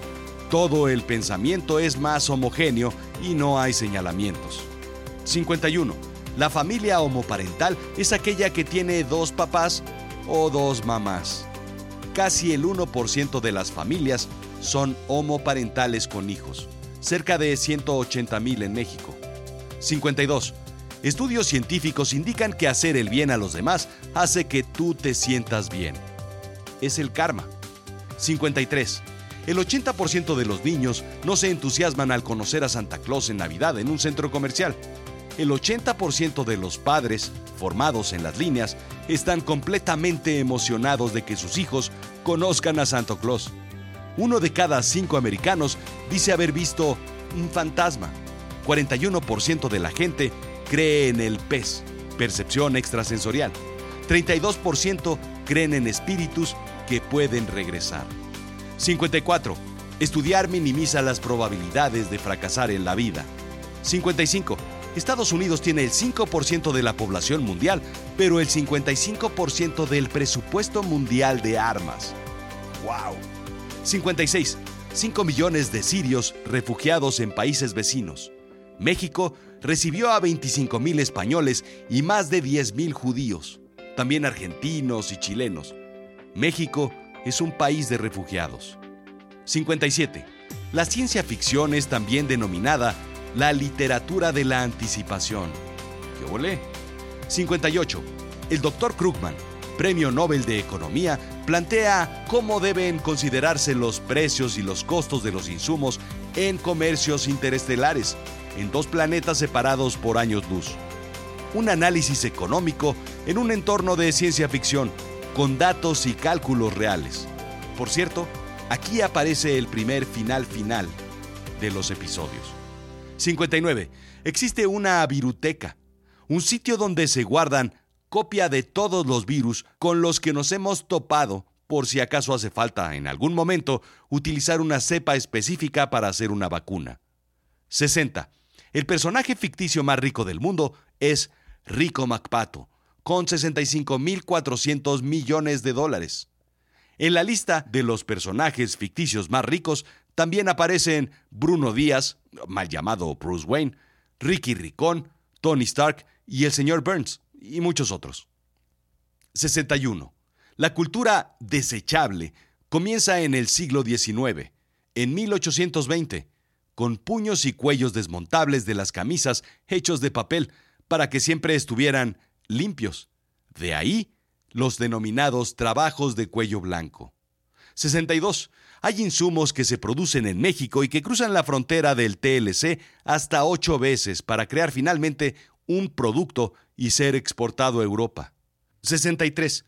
Todo 0.51 0.89
el 0.89 1.03
pensamiento 1.03 1.79
es 1.79 1.99
más 1.99 2.31
homogéneo 2.31 2.91
y 3.23 3.35
no 3.35 3.61
hay 3.61 3.75
señalamientos. 3.75 4.63
51. 5.25 5.95
La 6.39 6.49
familia 6.49 7.03
homoparental 7.03 7.77
es 7.99 8.13
aquella 8.15 8.51
que 8.51 8.65
tiene 8.65 9.05
dos 9.05 9.31
papás 9.31 9.83
o 10.27 10.49
dos 10.49 10.87
mamás. 10.87 11.45
Casi 12.15 12.55
el 12.55 12.65
1% 12.65 13.41
de 13.41 13.53
las 13.53 13.71
familias 13.71 14.27
son 14.63 14.97
homoparentales 15.07 16.09
con 16.09 16.31
hijos, 16.31 16.67
cerca 17.01 17.37
de 17.37 17.57
180 17.57 18.41
mil 18.41 18.63
en 18.63 18.73
México. 18.73 19.15
52. 19.81 20.55
Estudios 21.03 21.47
científicos 21.47 22.13
indican 22.13 22.53
que 22.53 22.67
hacer 22.67 22.97
el 22.97 23.09
bien 23.09 23.31
a 23.31 23.37
los 23.37 23.53
demás 23.53 23.89
hace 24.15 24.47
que 24.47 24.65
tú 24.65 24.95
te 24.95 25.15
sientas 25.15 25.71
bien. 25.71 25.95
Es 26.81 26.99
el 26.99 27.13
karma. 27.13 27.45
53. 28.17 29.03
El 29.47 29.59
80% 29.59 30.35
de 30.35 30.45
los 30.45 30.65
niños 30.65 31.05
no 31.25 31.37
se 31.37 31.51
entusiasman 31.51 32.11
al 32.11 32.25
conocer 32.25 32.65
a 32.65 32.69
Santa 32.69 32.99
Claus 32.99 33.31
en 33.31 33.37
Navidad 33.37 33.79
en 33.79 33.89
un 33.89 34.01
centro 34.01 34.33
comercial. 34.33 34.75
El 35.39 35.51
80% 35.51 36.45
de 36.45 36.57
los 36.57 36.79
padres, 36.79 37.31
formados 37.57 38.13
en 38.13 38.25
las 38.25 38.37
líneas, 38.37 38.77
están 39.07 39.41
completamente 39.41 40.41
emocionados 40.41 41.15
de 41.15 41.23
que 41.23 41.37
sus 41.37 41.59
hijos 41.59 41.93
conozcan 42.25 42.81
a 42.81 42.87
Santa 42.87 43.15
Claus. 43.15 43.53
Uno 44.17 44.41
de 44.41 44.53
cada 44.53 44.83
cinco 44.83 45.17
americanos 45.17 45.79
dice 46.11 46.33
haber 46.33 46.51
visto 46.51 46.99
un 47.37 47.49
fantasma. 47.49 48.11
41% 48.67 49.69
de 49.69 49.79
la 49.79 49.91
gente 49.91 50.33
cree 50.69 51.09
en 51.09 51.21
el 51.21 51.39
pez, 51.39 51.83
percepción 52.17 52.77
extrasensorial. 52.77 53.53
32% 54.09 55.19
creen 55.45 55.75
en 55.75 55.87
espíritus 55.87 56.57
que 56.89 57.01
pueden 57.01 57.47
regresar. 57.47 58.05
54. 58.77 59.57
Estudiar 60.01 60.49
minimiza 60.49 61.03
las 61.03 61.21
probabilidades 61.21 62.11
de 62.11 62.19
fracasar 62.19 62.71
en 62.71 62.85
la 62.85 62.95
vida. 62.95 63.25
55. 63.83 64.57
Estados 64.97 65.33
Unidos 65.33 65.61
tiene 65.61 65.85
el 65.85 65.91
5% 65.91 66.73
de 66.73 66.83
la 66.83 66.97
población 66.97 67.43
mundial, 67.43 67.83
pero 68.17 68.41
el 68.41 68.49
55% 68.49 69.87
del 69.87 70.09
presupuesto 70.09 70.83
mundial 70.83 71.43
de 71.43 71.59
armas. 71.59 72.15
¡Wow! 72.85 73.17
56. 73.85 74.59
5 74.93 75.25
millones 75.25 75.71
de 75.71 75.83
sirios 75.83 76.35
refugiados 76.47 77.21
en 77.21 77.33
países 77.33 77.75
vecinos. 77.75 78.33
México 78.79 79.35
recibió 79.63 80.11
a 80.11 80.21
25 80.21 80.79
mil 80.81 81.01
españoles 81.01 81.65
y 81.89 82.03
más 82.03 82.31
de 82.31 82.41
10 82.41 82.75
mil 82.75 82.93
judíos, 82.93 83.61
también 83.97 84.25
argentinos 84.25 85.13
y 85.13 85.17
chilenos. 85.17 85.75
México 86.35 86.93
es 87.25 87.41
un 87.41 87.53
país 87.53 87.89
de 87.89 87.99
refugiados. 87.99 88.79
57. 89.45 90.25
La 90.73 90.85
ciencia 90.85 91.23
ficción 91.23 91.75
es 91.75 91.89
también 91.89 92.29
denominada 92.29 92.95
la 93.35 93.53
literatura 93.53 94.33
de 94.33 94.45
la 94.45 94.63
anticipación. 94.63 95.51
¿Qué 96.19 96.31
volé? 96.31 96.59
58. 97.29 98.03
El 98.51 98.61
doctor 98.61 98.95
Krugman, 98.95 99.35
Premio 99.77 100.11
Nobel 100.11 100.45
de 100.45 100.59
Economía, 100.59 101.19
plantea 101.47 102.25
cómo 102.29 102.61
deben 102.61 102.99
considerarse 102.99 103.75
los 103.75 104.01
precios 104.01 104.59
y 104.59 104.63
los 104.63 104.85
costos 104.85 105.23
de 105.23 105.33
los 105.33 105.49
insumos 105.49 106.01
en 106.37 106.59
comercios 106.59 107.29
interestelares, 107.29 108.17
en 108.59 108.71
dos 108.71 108.87
planetas 108.87 109.39
separados 109.39 109.97
por 109.97 110.19
años 110.19 110.49
luz. 110.51 110.75
Un 111.55 111.69
análisis 111.69 112.25
económico 112.25 112.95
en 113.27 113.39
un 113.39 113.51
entorno 113.51 113.97
de 113.97 114.13
ciencia 114.13 114.49
ficción, 114.49 114.91
con 115.35 115.59
datos 115.59 116.07
y 116.07 116.15
cálculos 116.15 116.75
reales. 116.75 117.27
Por 117.77 117.89
cierto, 117.89 118.27
aquí 118.69 119.01
aparece 119.01 119.57
el 119.57 119.67
primer 119.67 120.05
final 120.05 120.45
final 120.45 120.89
de 121.61 121.71
los 121.71 121.91
episodios. 121.91 122.53
59. 123.17 123.91
Existe 124.25 124.67
una 124.67 125.07
viruteca, 125.07 125.77
un 126.29 126.41
sitio 126.41 126.77
donde 126.77 127.09
se 127.09 127.23
guardan 127.23 127.75
copia 128.09 128.49
de 128.49 128.63
todos 128.63 129.07
los 129.07 129.27
virus 129.27 129.65
con 129.79 130.01
los 130.01 130.21
que 130.21 130.33
nos 130.33 130.53
hemos 130.53 130.89
topado 130.89 131.47
por 131.69 131.87
si 131.87 132.01
acaso 132.01 132.35
hace 132.35 132.51
falta 132.51 132.97
en 132.97 133.07
algún 133.07 133.35
momento 133.35 133.83
utilizar 134.09 134.61
una 134.61 134.81
cepa 134.81 135.17
específica 135.17 135.91
para 135.91 136.09
hacer 136.09 136.33
una 136.33 136.49
vacuna. 136.49 137.01
60. 137.69 138.31
El 138.73 138.87
personaje 138.87 139.35
ficticio 139.37 139.83
más 139.83 139.99
rico 139.99 140.25
del 140.25 140.41
mundo 140.41 140.75
es 141.01 141.31
Rico 141.65 142.07
MacPato, 142.07 142.69
con 143.03 143.27
65.400 143.27 145.03
millones 145.03 145.63
de 145.63 145.73
dólares. 145.73 146.29
En 146.99 147.15
la 147.15 147.23
lista 147.23 147.65
de 147.71 147.83
los 147.83 148.05
personajes 148.05 148.77
ficticios 148.77 149.31
más 149.31 149.45
ricos 149.45 149.87
también 150.15 150.49
aparecen 150.49 151.13
Bruno 151.31 151.73
Díaz, 151.73 152.19
mal 152.49 152.69
llamado 152.69 153.15
Bruce 153.15 153.47
Wayne, 153.47 153.77
Ricky 154.19 154.55
Ricón, 154.55 155.09
Tony 155.41 155.65
Stark 155.65 156.05
y 156.27 156.45
el 156.45 156.53
señor 156.53 156.83
Burns 156.83 157.21
y 157.41 157.61
muchos 157.61 157.93
otros. 157.93 158.29
61. 159.35 160.13
La 160.57 160.75
cultura 160.75 161.37
desechable 161.39 162.35
comienza 162.69 163.21
en 163.21 163.35
el 163.35 163.47
siglo 163.47 163.85
XIX, 163.85 164.51
en 164.97 165.15
1820, 165.15 166.29
con 166.79 166.97
puños 166.97 167.45
y 167.45 167.55
cuellos 167.55 167.93
desmontables 167.93 168.65
de 168.65 168.77
las 168.77 168.93
camisas 168.93 169.43
hechos 169.67 170.01
de 170.01 170.13
papel 170.13 170.53
para 170.87 171.11
que 171.11 171.19
siempre 171.19 171.57
estuvieran 171.57 172.19
limpios. 172.47 173.09
De 173.49 173.75
ahí 173.75 174.13
los 174.51 174.79
denominados 174.79 175.57
trabajos 175.57 176.15
de 176.15 176.29
cuello 176.29 176.61
blanco. 176.61 177.13
62. 177.75 178.53
Hay 178.81 179.03
insumos 179.03 179.53
que 179.53 179.65
se 179.65 179.77
producen 179.77 180.25
en 180.25 180.41
México 180.41 180.85
y 180.85 180.89
que 180.89 181.03
cruzan 181.03 181.33
la 181.33 181.43
frontera 181.43 181.97
del 181.97 182.17
TLC 182.17 182.79
hasta 183.03 183.45
ocho 183.45 183.81
veces 183.81 184.23
para 184.23 184.47
crear 184.47 184.71
finalmente 184.71 185.35
un 185.67 185.89
producto 185.89 186.53
y 186.77 186.91
ser 186.91 187.17
exportado 187.17 187.81
a 187.81 187.85
Europa. 187.85 188.35
63. 188.83 189.65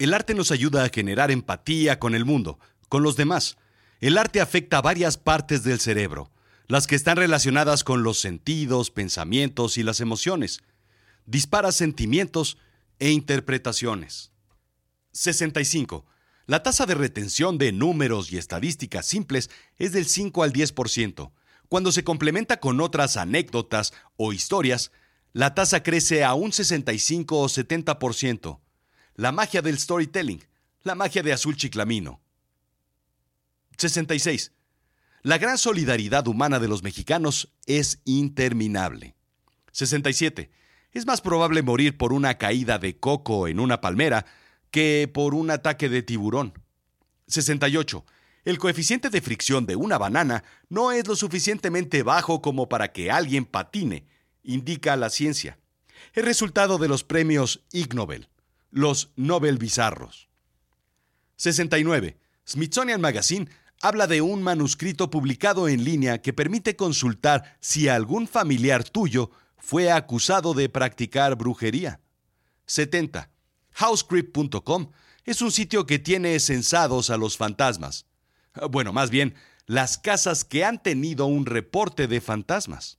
El 0.00 0.12
arte 0.12 0.34
nos 0.34 0.50
ayuda 0.50 0.82
a 0.82 0.88
generar 0.88 1.30
empatía 1.30 2.00
con 2.00 2.16
el 2.16 2.24
mundo, 2.24 2.58
con 2.88 3.04
los 3.04 3.14
demás. 3.14 3.58
El 4.00 4.18
arte 4.18 4.40
afecta 4.40 4.82
varias 4.82 5.18
partes 5.18 5.62
del 5.62 5.78
cerebro, 5.78 6.32
las 6.68 6.86
que 6.86 6.94
están 6.94 7.16
relacionadas 7.16 7.82
con 7.82 8.02
los 8.02 8.18
sentidos, 8.18 8.90
pensamientos 8.90 9.78
y 9.78 9.82
las 9.82 10.00
emociones. 10.00 10.60
Dispara 11.24 11.72
sentimientos 11.72 12.58
e 12.98 13.10
interpretaciones. 13.10 14.32
65. 15.12 16.04
La 16.46 16.62
tasa 16.62 16.84
de 16.86 16.94
retención 16.94 17.58
de 17.58 17.72
números 17.72 18.32
y 18.32 18.38
estadísticas 18.38 19.06
simples 19.06 19.50
es 19.78 19.92
del 19.92 20.06
5 20.06 20.42
al 20.42 20.52
10%. 20.52 21.32
Cuando 21.68 21.90
se 21.90 22.04
complementa 22.04 22.60
con 22.60 22.80
otras 22.80 23.16
anécdotas 23.16 23.92
o 24.16 24.32
historias, 24.32 24.92
la 25.32 25.54
tasa 25.54 25.82
crece 25.82 26.24
a 26.24 26.34
un 26.34 26.52
65 26.52 27.38
o 27.38 27.48
70%. 27.48 28.60
La 29.14 29.32
magia 29.32 29.62
del 29.62 29.78
storytelling, 29.78 30.44
la 30.82 30.94
magia 30.94 31.22
de 31.22 31.32
Azul 31.32 31.56
Chiclamino. 31.56 32.20
66. 33.76 34.52
La 35.28 35.36
gran 35.36 35.58
solidaridad 35.58 36.26
humana 36.26 36.58
de 36.58 36.68
los 36.68 36.82
mexicanos 36.82 37.52
es 37.66 38.00
interminable. 38.06 39.14
67. 39.72 40.50
Es 40.92 41.04
más 41.04 41.20
probable 41.20 41.60
morir 41.60 41.98
por 41.98 42.14
una 42.14 42.38
caída 42.38 42.78
de 42.78 42.98
coco 42.98 43.46
en 43.46 43.60
una 43.60 43.82
palmera 43.82 44.24
que 44.70 45.06
por 45.12 45.34
un 45.34 45.50
ataque 45.50 45.90
de 45.90 46.02
tiburón. 46.02 46.54
68. 47.26 48.06
El 48.46 48.56
coeficiente 48.56 49.10
de 49.10 49.20
fricción 49.20 49.66
de 49.66 49.76
una 49.76 49.98
banana 49.98 50.44
no 50.70 50.92
es 50.92 51.06
lo 51.06 51.14
suficientemente 51.14 52.02
bajo 52.02 52.40
como 52.40 52.70
para 52.70 52.90
que 52.94 53.10
alguien 53.10 53.44
patine 53.44 54.06
indica 54.42 54.96
la 54.96 55.10
ciencia. 55.10 55.58
Es 56.14 56.24
resultado 56.24 56.78
de 56.78 56.88
los 56.88 57.04
premios 57.04 57.66
Ig 57.70 57.94
Nobel, 57.94 58.30
los 58.70 59.10
Nobel 59.14 59.58
bizarros. 59.58 60.30
69. 61.36 62.16
Smithsonian 62.46 63.02
Magazine 63.02 63.50
habla 63.80 64.06
de 64.06 64.20
un 64.20 64.42
manuscrito 64.42 65.10
publicado 65.10 65.68
en 65.68 65.84
línea 65.84 66.20
que 66.20 66.32
permite 66.32 66.76
consultar 66.76 67.56
si 67.60 67.88
algún 67.88 68.26
familiar 68.26 68.84
tuyo 68.84 69.30
fue 69.56 69.90
acusado 69.90 70.54
de 70.54 70.68
practicar 70.68 71.36
brujería. 71.36 72.00
70. 72.66 73.30
Housecrypt.com 73.72 74.90
es 75.24 75.42
un 75.42 75.52
sitio 75.52 75.86
que 75.86 75.98
tiene 75.98 76.38
censados 76.40 77.10
a 77.10 77.16
los 77.16 77.36
fantasmas. 77.36 78.06
Bueno, 78.70 78.92
más 78.92 79.10
bien, 79.10 79.34
las 79.66 79.98
casas 79.98 80.44
que 80.44 80.64
han 80.64 80.82
tenido 80.82 81.26
un 81.26 81.46
reporte 81.46 82.08
de 82.08 82.20
fantasmas. 82.20 82.98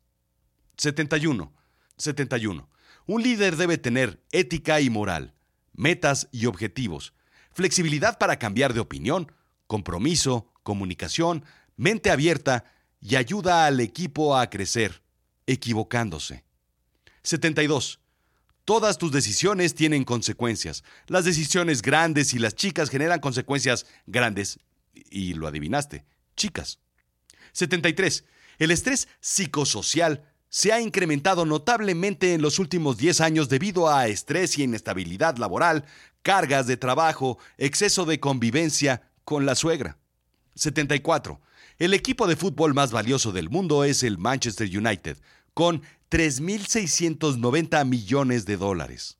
71. 0.77 1.53
71. 1.97 2.69
Un 3.07 3.23
líder 3.23 3.57
debe 3.57 3.77
tener 3.77 4.23
ética 4.31 4.79
y 4.79 4.89
moral, 4.89 5.33
metas 5.73 6.29
y 6.31 6.45
objetivos, 6.45 7.13
flexibilidad 7.51 8.19
para 8.19 8.37
cambiar 8.37 8.73
de 8.73 8.79
opinión, 8.79 9.31
compromiso, 9.65 10.53
comunicación, 10.69 11.43
mente 11.77 12.11
abierta 12.11 12.63
y 13.01 13.15
ayuda 13.15 13.65
al 13.65 13.79
equipo 13.79 14.37
a 14.37 14.51
crecer, 14.51 15.01
equivocándose. 15.47 16.43
72. 17.23 17.99
Todas 18.65 18.99
tus 18.99 19.11
decisiones 19.11 19.73
tienen 19.73 20.03
consecuencias. 20.03 20.83
Las 21.07 21.25
decisiones 21.25 21.81
grandes 21.81 22.35
y 22.35 22.37
las 22.37 22.53
chicas 22.53 22.91
generan 22.91 23.19
consecuencias 23.19 23.87
grandes. 24.05 24.59
Y 24.93 25.33
lo 25.33 25.47
adivinaste, 25.47 26.05
chicas. 26.35 26.77
73. 27.53 28.25
El 28.59 28.69
estrés 28.69 29.07
psicosocial 29.21 30.23
se 30.49 30.71
ha 30.71 30.81
incrementado 30.81 31.47
notablemente 31.47 32.35
en 32.35 32.43
los 32.43 32.59
últimos 32.59 32.97
10 32.97 33.21
años 33.21 33.49
debido 33.49 33.89
a 33.89 34.07
estrés 34.07 34.59
y 34.59 34.63
inestabilidad 34.63 35.37
laboral, 35.37 35.85
cargas 36.21 36.67
de 36.67 36.77
trabajo, 36.77 37.39
exceso 37.57 38.05
de 38.05 38.19
convivencia 38.19 39.09
con 39.23 39.47
la 39.47 39.55
suegra. 39.55 39.97
74. 40.55 41.39
El 41.77 41.93
equipo 41.93 42.27
de 42.27 42.35
fútbol 42.35 42.73
más 42.73 42.91
valioso 42.91 43.31
del 43.31 43.49
mundo 43.49 43.83
es 43.83 44.03
el 44.03 44.17
Manchester 44.17 44.67
United, 44.67 45.17
con 45.53 45.81
3.690 46.09 47.85
millones 47.85 48.45
de 48.45 48.57
dólares. 48.57 49.17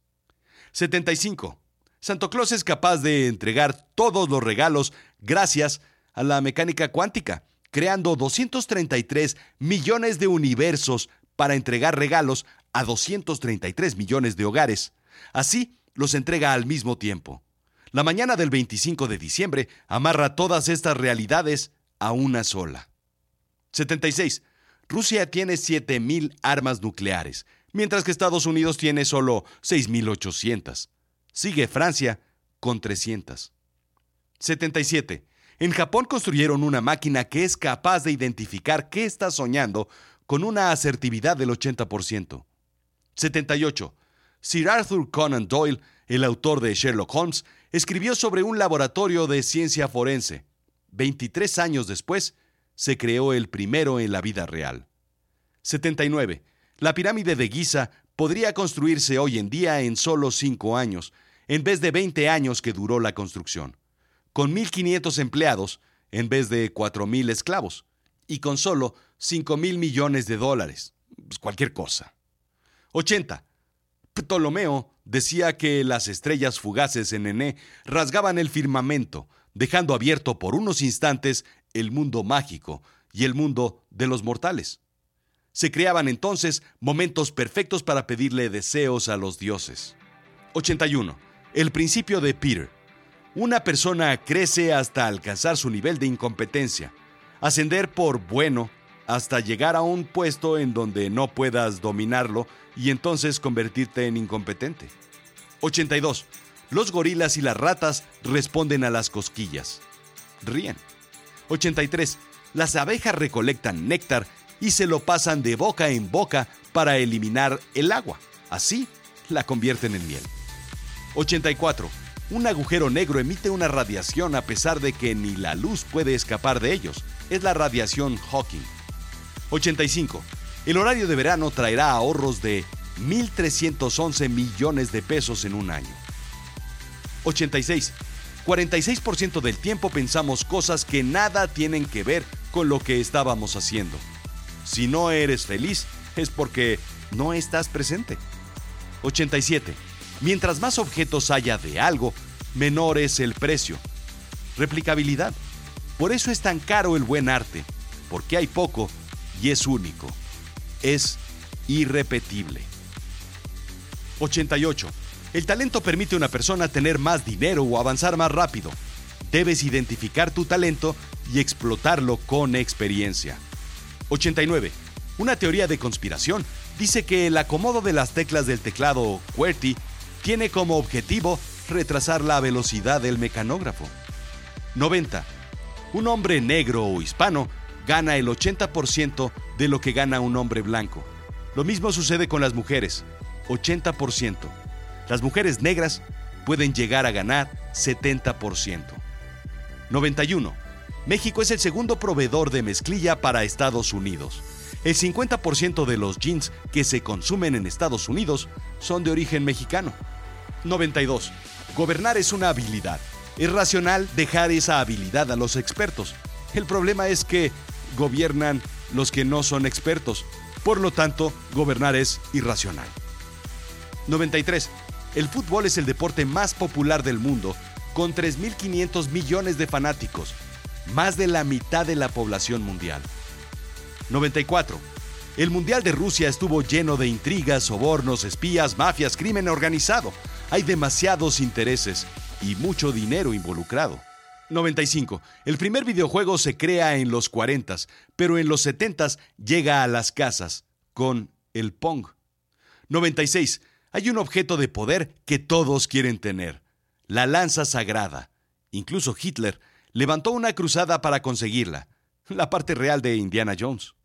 75. 0.71 1.57
Santo 2.01 2.29
Claus 2.29 2.51
es 2.51 2.63
capaz 2.63 2.97
de 2.97 3.27
entregar 3.27 3.87
todos 3.95 4.29
los 4.29 4.41
regalos 4.41 4.93
gracias 5.19 5.81
a 6.13 6.23
la 6.23 6.41
mecánica 6.41 6.91
cuántica, 6.91 7.43
creando 7.71 8.15
233 8.15 9.37
millones 9.59 10.19
de 10.19 10.27
universos 10.27 11.09
para 11.35 11.55
entregar 11.55 11.97
regalos 11.97 12.45
a 12.73 12.83
233 12.83 13.95
millones 13.97 14.35
de 14.35 14.45
hogares. 14.45 14.93
Así, 15.33 15.77
los 15.93 16.13
entrega 16.13 16.53
al 16.53 16.65
mismo 16.65 16.97
tiempo. 16.97 17.43
La 17.91 18.03
mañana 18.03 18.35
del 18.35 18.49
25 18.49 19.07
de 19.07 19.17
diciembre 19.17 19.69
amarra 19.87 20.35
todas 20.35 20.69
estas 20.69 20.95
realidades 20.95 21.71
a 21.97 22.11
una 22.11 22.43
sola. 22.43 22.89
76. 23.71 24.43
Rusia 24.87 25.29
tiene 25.29 25.53
7.000 25.53 26.35
armas 26.41 26.81
nucleares, 26.81 27.45
mientras 27.73 28.03
que 28.03 28.11
Estados 28.11 28.45
Unidos 28.45 28.77
tiene 28.77 29.05
solo 29.05 29.43
6.800. 29.61 30.89
Sigue 31.31 31.67
Francia 31.67 32.19
con 32.59 32.79
300. 32.79 33.53
77. 34.39 35.25
En 35.59 35.71
Japón 35.71 36.05
construyeron 36.05 36.63
una 36.63 36.81
máquina 36.81 37.25
que 37.25 37.43
es 37.43 37.57
capaz 37.57 38.03
de 38.03 38.11
identificar 38.11 38.89
qué 38.89 39.05
está 39.05 39.29
soñando 39.29 39.89
con 40.25 40.43
una 40.43 40.71
asertividad 40.71 41.37
del 41.37 41.49
80%. 41.49 42.45
78. 43.15 43.95
Sir 44.41 44.69
Arthur 44.69 45.09
Conan 45.09 45.47
Doyle, 45.47 45.81
el 46.09 46.25
autor 46.25 46.59
de 46.59 46.73
Sherlock 46.73 47.15
Holmes, 47.15 47.45
escribió 47.71 48.15
sobre 48.15 48.43
un 48.43 48.57
laboratorio 48.57 49.27
de 49.27 49.41
ciencia 49.43 49.87
forense. 49.87 50.43
23 50.91 51.59
años 51.59 51.87
después, 51.87 52.35
se 52.75 52.97
creó 52.97 53.31
el 53.31 53.47
primero 53.47 53.99
en 53.99 54.11
la 54.11 54.19
vida 54.19 54.45
real. 54.45 54.87
79. 55.61 56.43
La 56.79 56.93
pirámide 56.93 57.35
de 57.35 57.47
Giza 57.47 57.91
podría 58.15 58.53
construirse 58.53 59.19
hoy 59.19 59.37
en 59.37 59.49
día 59.49 59.81
en 59.81 59.95
solo 59.95 60.31
5 60.31 60.77
años, 60.77 61.13
en 61.47 61.63
vez 61.63 61.79
de 61.79 61.91
20 61.91 62.27
años 62.27 62.61
que 62.61 62.73
duró 62.73 62.99
la 62.99 63.13
construcción, 63.13 63.77
con 64.33 64.55
1.500 64.55 65.19
empleados 65.19 65.79
en 66.11 66.27
vez 66.27 66.49
de 66.49 66.73
4.000 66.73 67.29
esclavos, 67.29 67.85
y 68.27 68.39
con 68.39 68.57
solo 68.57 68.95
5.000 69.19 69.77
millones 69.77 70.25
de 70.25 70.37
dólares. 70.37 70.93
Pues, 71.27 71.39
cualquier 71.39 71.73
cosa. 71.73 72.13
80. 72.93 73.43
Ptolomeo 74.23 74.93
decía 75.05 75.57
que 75.57 75.83
las 75.83 76.07
estrellas 76.07 76.59
fugaces 76.59 77.13
en 77.13 77.27
Ené 77.27 77.55
rasgaban 77.85 78.37
el 78.37 78.49
firmamento, 78.49 79.27
dejando 79.53 79.93
abierto 79.93 80.39
por 80.39 80.55
unos 80.55 80.81
instantes 80.81 81.45
el 81.73 81.91
mundo 81.91 82.23
mágico 82.23 82.83
y 83.13 83.25
el 83.25 83.33
mundo 83.33 83.83
de 83.89 84.07
los 84.07 84.23
mortales. 84.23 84.81
Se 85.51 85.71
creaban 85.71 86.07
entonces 86.07 86.63
momentos 86.79 87.31
perfectos 87.31 87.83
para 87.83 88.07
pedirle 88.07 88.49
deseos 88.49 89.09
a 89.09 89.17
los 89.17 89.39
dioses. 89.39 89.95
81. 90.53 91.17
El 91.53 91.71
principio 91.71 92.21
de 92.21 92.33
Peter. 92.33 92.69
Una 93.35 93.63
persona 93.63 94.17
crece 94.23 94.73
hasta 94.73 95.07
alcanzar 95.07 95.57
su 95.57 95.69
nivel 95.69 95.97
de 95.97 96.07
incompetencia, 96.07 96.93
ascender 97.41 97.91
por 97.91 98.19
bueno 98.19 98.69
hasta 99.07 99.39
llegar 99.39 99.75
a 99.75 99.81
un 99.81 100.03
puesto 100.03 100.59
en 100.59 100.73
donde 100.73 101.09
no 101.09 101.27
puedas 101.27 101.81
dominarlo 101.81 102.47
y 102.79 102.91
entonces 102.91 103.41
convertirte 103.41 104.07
en 104.07 104.15
incompetente. 104.15 104.87
82. 105.59 106.25
Los 106.69 106.93
gorilas 106.93 107.35
y 107.35 107.41
las 107.41 107.57
ratas 107.57 108.05
responden 108.23 108.85
a 108.85 108.89
las 108.89 109.09
cosquillas. 109.09 109.81
Ríen. 110.43 110.77
83. 111.49 112.17
Las 112.53 112.77
abejas 112.77 113.13
recolectan 113.13 113.89
néctar 113.89 114.25
y 114.61 114.71
se 114.71 114.87
lo 114.87 115.01
pasan 115.01 115.41
de 115.41 115.57
boca 115.57 115.89
en 115.89 116.09
boca 116.09 116.47
para 116.71 116.97
eliminar 116.97 117.59
el 117.73 117.91
agua. 117.91 118.17
Así 118.49 118.87
la 119.27 119.43
convierten 119.43 119.93
en 119.95 120.07
miel. 120.07 120.23
84. 121.15 121.89
Un 122.29 122.47
agujero 122.47 122.89
negro 122.89 123.19
emite 123.19 123.49
una 123.49 123.67
radiación 123.67 124.35
a 124.35 124.41
pesar 124.43 124.79
de 124.79 124.93
que 124.93 125.15
ni 125.15 125.35
la 125.35 125.53
luz 125.53 125.83
puede 125.83 126.15
escapar 126.15 126.61
de 126.61 126.71
ellos. 126.71 127.03
Es 127.29 127.43
la 127.43 127.53
radiación 127.53 128.15
Hawking. 128.15 128.63
85. 129.49 130.23
El 130.65 130.77
horario 130.77 131.07
de 131.07 131.15
verano 131.15 131.51
traerá 131.51 131.91
ahorros 131.91 132.41
de 132.41 132.63
1.311 133.01 134.29
millones 134.29 134.91
de 134.91 135.01
pesos 135.01 135.45
en 135.45 135.53
un 135.53 135.71
año. 135.71 135.89
86. 137.23 137.93
46% 138.45 139.41
del 139.41 139.57
tiempo 139.57 139.89
pensamos 139.89 140.43
cosas 140.43 140.85
que 140.85 141.03
nada 141.03 141.47
tienen 141.47 141.85
que 141.85 142.03
ver 142.03 142.23
con 142.51 142.69
lo 142.69 142.79
que 142.79 142.99
estábamos 142.99 143.55
haciendo. 143.55 143.97
Si 144.65 144.87
no 144.87 145.11
eres 145.11 145.45
feliz, 145.45 145.85
es 146.15 146.29
porque 146.29 146.79
no 147.11 147.33
estás 147.33 147.69
presente. 147.69 148.17
87. 149.03 149.73
Mientras 150.21 150.59
más 150.59 150.79
objetos 150.79 151.31
haya 151.31 151.57
de 151.57 151.79
algo, 151.79 152.13
menor 152.55 152.97
es 152.97 153.19
el 153.19 153.33
precio. 153.33 153.77
Replicabilidad. 154.57 155.33
Por 155.97 156.11
eso 156.11 156.31
es 156.31 156.41
tan 156.41 156.59
caro 156.59 156.95
el 156.95 157.03
buen 157.03 157.29
arte, 157.29 157.63
porque 158.09 158.37
hay 158.37 158.47
poco 158.47 158.89
y 159.41 159.51
es 159.51 159.67
único. 159.67 160.07
Es 160.81 161.17
irrepetible. 161.67 162.61
88. 164.19 164.87
El 165.33 165.45
talento 165.45 165.81
permite 165.81 166.15
a 166.15 166.17
una 166.17 166.27
persona 166.27 166.67
tener 166.67 166.97
más 166.97 167.25
dinero 167.25 167.63
o 167.63 167.79
avanzar 167.79 168.17
más 168.17 168.31
rápido. 168.31 168.71
Debes 169.31 169.63
identificar 169.63 170.31
tu 170.31 170.45
talento 170.45 170.95
y 171.31 171.39
explotarlo 171.39 172.17
con 172.17 172.55
experiencia. 172.55 173.37
89. 174.09 174.71
Una 175.19 175.35
teoría 175.35 175.67
de 175.67 175.77
conspiración 175.77 176.45
dice 176.79 177.03
que 177.03 177.27
el 177.27 177.37
acomodo 177.37 177.81
de 177.81 177.93
las 177.93 178.11
teclas 178.11 178.47
del 178.47 178.59
teclado 178.59 179.19
QWERTY 179.35 179.75
tiene 180.23 180.49
como 180.49 180.77
objetivo 180.77 181.39
retrasar 181.69 182.21
la 182.21 182.39
velocidad 182.39 183.01
del 183.01 183.19
mecanógrafo. 183.19 183.87
90. 184.75 185.23
Un 185.93 186.07
hombre 186.07 186.41
negro 186.41 186.85
o 186.85 187.01
hispano 187.01 187.49
gana 187.89 188.17
el 188.17 188.27
80% 188.27 189.31
de 189.57 189.67
lo 189.67 189.81
que 189.81 189.93
gana 189.93 190.19
un 190.19 190.37
hombre 190.37 190.61
blanco. 190.61 191.03
Lo 191.55 191.63
mismo 191.63 191.91
sucede 191.91 192.27
con 192.27 192.39
las 192.39 192.53
mujeres, 192.53 193.03
80%. 193.47 194.35
Las 195.09 195.23
mujeres 195.23 195.63
negras 195.63 196.03
pueden 196.45 196.71
llegar 196.71 197.07
a 197.07 197.11
ganar 197.11 197.49
70%. 197.73 198.83
91. 199.89 200.53
México 201.07 201.41
es 201.41 201.49
el 201.49 201.57
segundo 201.57 201.99
proveedor 201.99 202.51
de 202.51 202.61
mezclilla 202.61 203.21
para 203.21 203.43
Estados 203.43 203.91
Unidos. 203.91 204.43
El 204.83 204.93
50% 204.93 205.85
de 205.85 205.97
los 205.97 206.19
jeans 206.19 206.51
que 206.71 206.83
se 206.83 207.01
consumen 207.01 207.55
en 207.55 207.65
Estados 207.65 208.07
Unidos 208.07 208.49
son 208.77 209.03
de 209.03 209.09
origen 209.09 209.43
mexicano. 209.43 209.93
92. 210.63 211.31
Gobernar 211.75 212.19
es 212.19 212.33
una 212.33 212.49
habilidad. 212.49 212.99
Es 213.39 213.51
racional 213.51 214.07
dejar 214.15 214.51
esa 214.51 214.79
habilidad 214.79 215.31
a 215.31 215.35
los 215.35 215.55
expertos. 215.55 216.13
El 216.53 216.65
problema 216.65 217.07
es 217.07 217.23
que 217.25 217.51
gobiernan 217.97 218.61
los 218.93 219.11
que 219.11 219.25
no 219.25 219.43
son 219.43 219.65
expertos. 219.65 220.25
Por 220.63 220.79
lo 220.79 220.91
tanto, 220.91 221.33
gobernar 221.53 221.95
es 221.95 222.19
irracional. 222.33 222.87
93. 224.07 224.69
El 225.15 225.27
fútbol 225.27 225.65
es 225.65 225.77
el 225.77 225.85
deporte 225.85 226.25
más 226.25 226.53
popular 226.53 227.03
del 227.03 227.19
mundo, 227.19 227.55
con 227.93 228.13
3.500 228.13 229.09
millones 229.09 229.57
de 229.57 229.67
fanáticos, 229.67 230.33
más 230.93 231.17
de 231.17 231.27
la 231.27 231.43
mitad 231.43 231.85
de 231.85 231.95
la 231.95 232.09
población 232.09 232.61
mundial. 232.61 233.01
94. 234.09 234.79
El 235.37 235.51
Mundial 235.51 235.83
de 235.83 235.93
Rusia 235.93 236.27
estuvo 236.27 236.61
lleno 236.61 236.97
de 236.97 237.07
intrigas, 237.07 237.63
sobornos, 237.63 238.25
espías, 238.25 238.77
mafias, 238.77 239.15
crimen 239.15 239.47
organizado. 239.47 240.11
Hay 240.49 240.63
demasiados 240.63 241.39
intereses 241.39 242.07
y 242.41 242.55
mucho 242.55 242.91
dinero 242.91 243.33
involucrado. 243.33 244.01
95. 244.49 245.21
El 245.45 245.57
primer 245.57 245.85
videojuego 245.85 246.37
se 246.37 246.57
crea 246.57 246.97
en 246.97 247.09
los 247.09 247.29
40, 247.29 247.75
pero 248.15 248.37
en 248.37 248.47
los 248.47 248.61
70 248.61 249.07
llega 249.37 249.83
a 249.83 249.87
las 249.87 250.11
casas 250.11 250.65
con 250.93 251.31
el 251.53 251.73
Pong. 251.73 252.07
96. 252.89 253.61
Hay 253.91 254.09
un 254.09 254.17
objeto 254.17 254.57
de 254.57 254.67
poder 254.67 255.13
que 255.25 255.39
todos 255.39 255.87
quieren 255.87 256.19
tener, 256.19 256.61
la 257.07 257.25
lanza 257.25 257.65
sagrada. 257.65 258.31
Incluso 258.71 259.15
Hitler 259.19 259.59
levantó 259.93 260.31
una 260.31 260.53
cruzada 260.53 261.01
para 261.01 261.21
conseguirla, 261.21 261.87
la 262.27 262.49
parte 262.49 262.75
real 262.75 263.01
de 263.01 263.15
Indiana 263.15 263.55
Jones. 263.59 263.95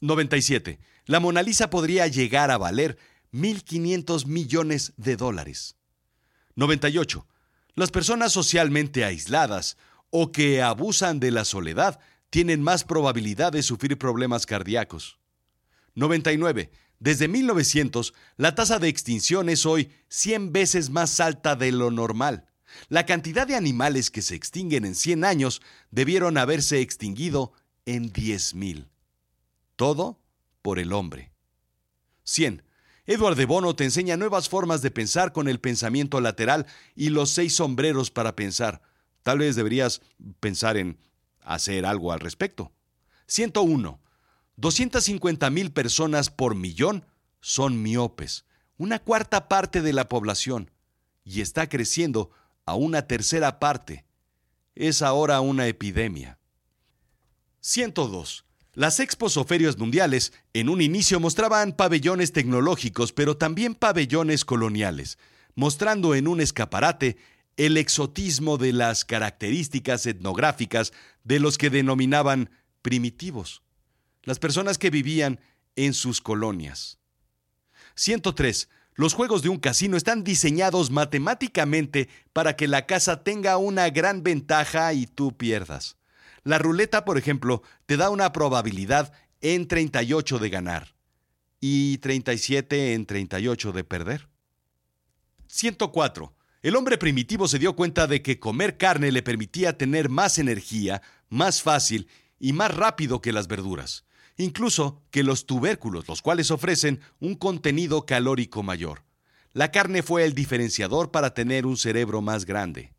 97. 0.00 0.80
La 1.06 1.20
Mona 1.20 1.42
Lisa 1.42 1.70
podría 1.70 2.06
llegar 2.08 2.50
a 2.50 2.58
valer 2.58 2.98
1.500 3.32 4.26
millones 4.26 4.92
de 4.96 5.16
dólares. 5.16 5.76
98. 6.56 7.26
Las 7.74 7.90
personas 7.90 8.32
socialmente 8.32 9.04
aisladas 9.04 9.76
o 10.10 10.30
que 10.30 10.62
abusan 10.62 11.18
de 11.18 11.32
la 11.32 11.44
soledad 11.44 11.98
tienen 12.30 12.62
más 12.62 12.84
probabilidad 12.84 13.52
de 13.52 13.62
sufrir 13.62 13.98
problemas 13.98 14.46
cardíacos. 14.46 15.18
99. 15.94 16.70
Desde 17.00 17.28
1900, 17.28 18.14
la 18.36 18.54
tasa 18.54 18.78
de 18.78 18.88
extinción 18.88 19.48
es 19.48 19.66
hoy 19.66 19.90
100 20.08 20.52
veces 20.52 20.90
más 20.90 21.18
alta 21.20 21.56
de 21.56 21.72
lo 21.72 21.90
normal. 21.90 22.46
La 22.88 23.06
cantidad 23.06 23.46
de 23.46 23.56
animales 23.56 24.10
que 24.10 24.22
se 24.22 24.34
extinguen 24.34 24.84
en 24.84 24.94
100 24.94 25.24
años 25.24 25.62
debieron 25.90 26.38
haberse 26.38 26.80
extinguido 26.80 27.52
en 27.86 28.12
10.000. 28.12 28.88
Todo 29.76 30.20
por 30.62 30.78
el 30.78 30.92
hombre. 30.92 31.32
100. 32.24 32.62
Edward 33.06 33.36
de 33.36 33.44
Bono 33.44 33.76
te 33.76 33.84
enseña 33.84 34.16
nuevas 34.16 34.48
formas 34.48 34.80
de 34.80 34.90
pensar 34.90 35.32
con 35.32 35.46
el 35.46 35.60
pensamiento 35.60 36.20
lateral 36.22 36.66
y 36.94 37.10
los 37.10 37.30
seis 37.30 37.56
sombreros 37.56 38.10
para 38.10 38.34
pensar. 38.34 38.80
Tal 39.22 39.38
vez 39.38 39.56
deberías 39.56 40.00
pensar 40.40 40.78
en 40.78 40.98
hacer 41.42 41.84
algo 41.84 42.12
al 42.12 42.20
respecto. 42.20 42.72
101. 43.26 44.00
250 44.56 45.50
mil 45.50 45.72
personas 45.72 46.30
por 46.30 46.54
millón 46.54 47.04
son 47.40 47.82
miopes, 47.82 48.46
una 48.78 48.98
cuarta 49.00 49.48
parte 49.48 49.82
de 49.82 49.92
la 49.92 50.08
población, 50.08 50.70
y 51.24 51.40
está 51.42 51.68
creciendo 51.68 52.30
a 52.64 52.74
una 52.74 53.06
tercera 53.06 53.58
parte. 53.58 54.06
Es 54.74 55.02
ahora 55.02 55.40
una 55.40 55.66
epidemia. 55.66 56.38
102. 57.60 58.43
Las 58.74 58.98
expos 58.98 59.36
o 59.36 59.44
ferias 59.44 59.78
mundiales 59.78 60.32
en 60.52 60.68
un 60.68 60.80
inicio 60.80 61.20
mostraban 61.20 61.72
pabellones 61.72 62.32
tecnológicos, 62.32 63.12
pero 63.12 63.36
también 63.36 63.76
pabellones 63.76 64.44
coloniales, 64.44 65.16
mostrando 65.54 66.16
en 66.16 66.26
un 66.26 66.40
escaparate 66.40 67.16
el 67.56 67.76
exotismo 67.76 68.58
de 68.58 68.72
las 68.72 69.04
características 69.04 70.06
etnográficas 70.06 70.92
de 71.22 71.38
los 71.38 71.56
que 71.56 71.70
denominaban 71.70 72.50
primitivos, 72.82 73.62
las 74.24 74.40
personas 74.40 74.76
que 74.76 74.90
vivían 74.90 75.38
en 75.76 75.94
sus 75.94 76.20
colonias. 76.20 76.98
103. 77.94 78.68
Los 78.96 79.14
juegos 79.14 79.42
de 79.42 79.50
un 79.50 79.58
casino 79.58 79.96
están 79.96 80.24
diseñados 80.24 80.90
matemáticamente 80.90 82.08
para 82.32 82.56
que 82.56 82.66
la 82.66 82.86
casa 82.86 83.22
tenga 83.22 83.56
una 83.56 83.88
gran 83.90 84.24
ventaja 84.24 84.92
y 84.92 85.06
tú 85.06 85.36
pierdas. 85.36 85.96
La 86.44 86.58
ruleta, 86.58 87.04
por 87.04 87.18
ejemplo, 87.18 87.62
te 87.86 87.96
da 87.96 88.10
una 88.10 88.32
probabilidad 88.32 89.12
en 89.40 89.66
38 89.66 90.38
de 90.38 90.50
ganar 90.50 90.94
y 91.58 91.98
37 91.98 92.92
en 92.92 93.06
38 93.06 93.72
de 93.72 93.84
perder. 93.84 94.28
104. 95.46 96.34
El 96.62 96.76
hombre 96.76 96.98
primitivo 96.98 97.48
se 97.48 97.58
dio 97.58 97.74
cuenta 97.74 98.06
de 98.06 98.22
que 98.22 98.38
comer 98.38 98.76
carne 98.76 99.12
le 99.12 99.22
permitía 99.22 99.78
tener 99.78 100.08
más 100.10 100.38
energía, 100.38 101.00
más 101.28 101.62
fácil 101.62 102.08
y 102.38 102.52
más 102.52 102.74
rápido 102.74 103.20
que 103.22 103.32
las 103.32 103.48
verduras, 103.48 104.04
incluso 104.36 105.02
que 105.10 105.22
los 105.22 105.46
tubérculos, 105.46 106.06
los 106.08 106.20
cuales 106.20 106.50
ofrecen 106.50 107.00
un 107.20 107.34
contenido 107.34 108.04
calórico 108.04 108.62
mayor. 108.62 109.04
La 109.52 109.70
carne 109.70 110.02
fue 110.02 110.24
el 110.24 110.34
diferenciador 110.34 111.10
para 111.10 111.32
tener 111.32 111.64
un 111.64 111.76
cerebro 111.76 112.20
más 112.20 112.44
grande. 112.44 112.92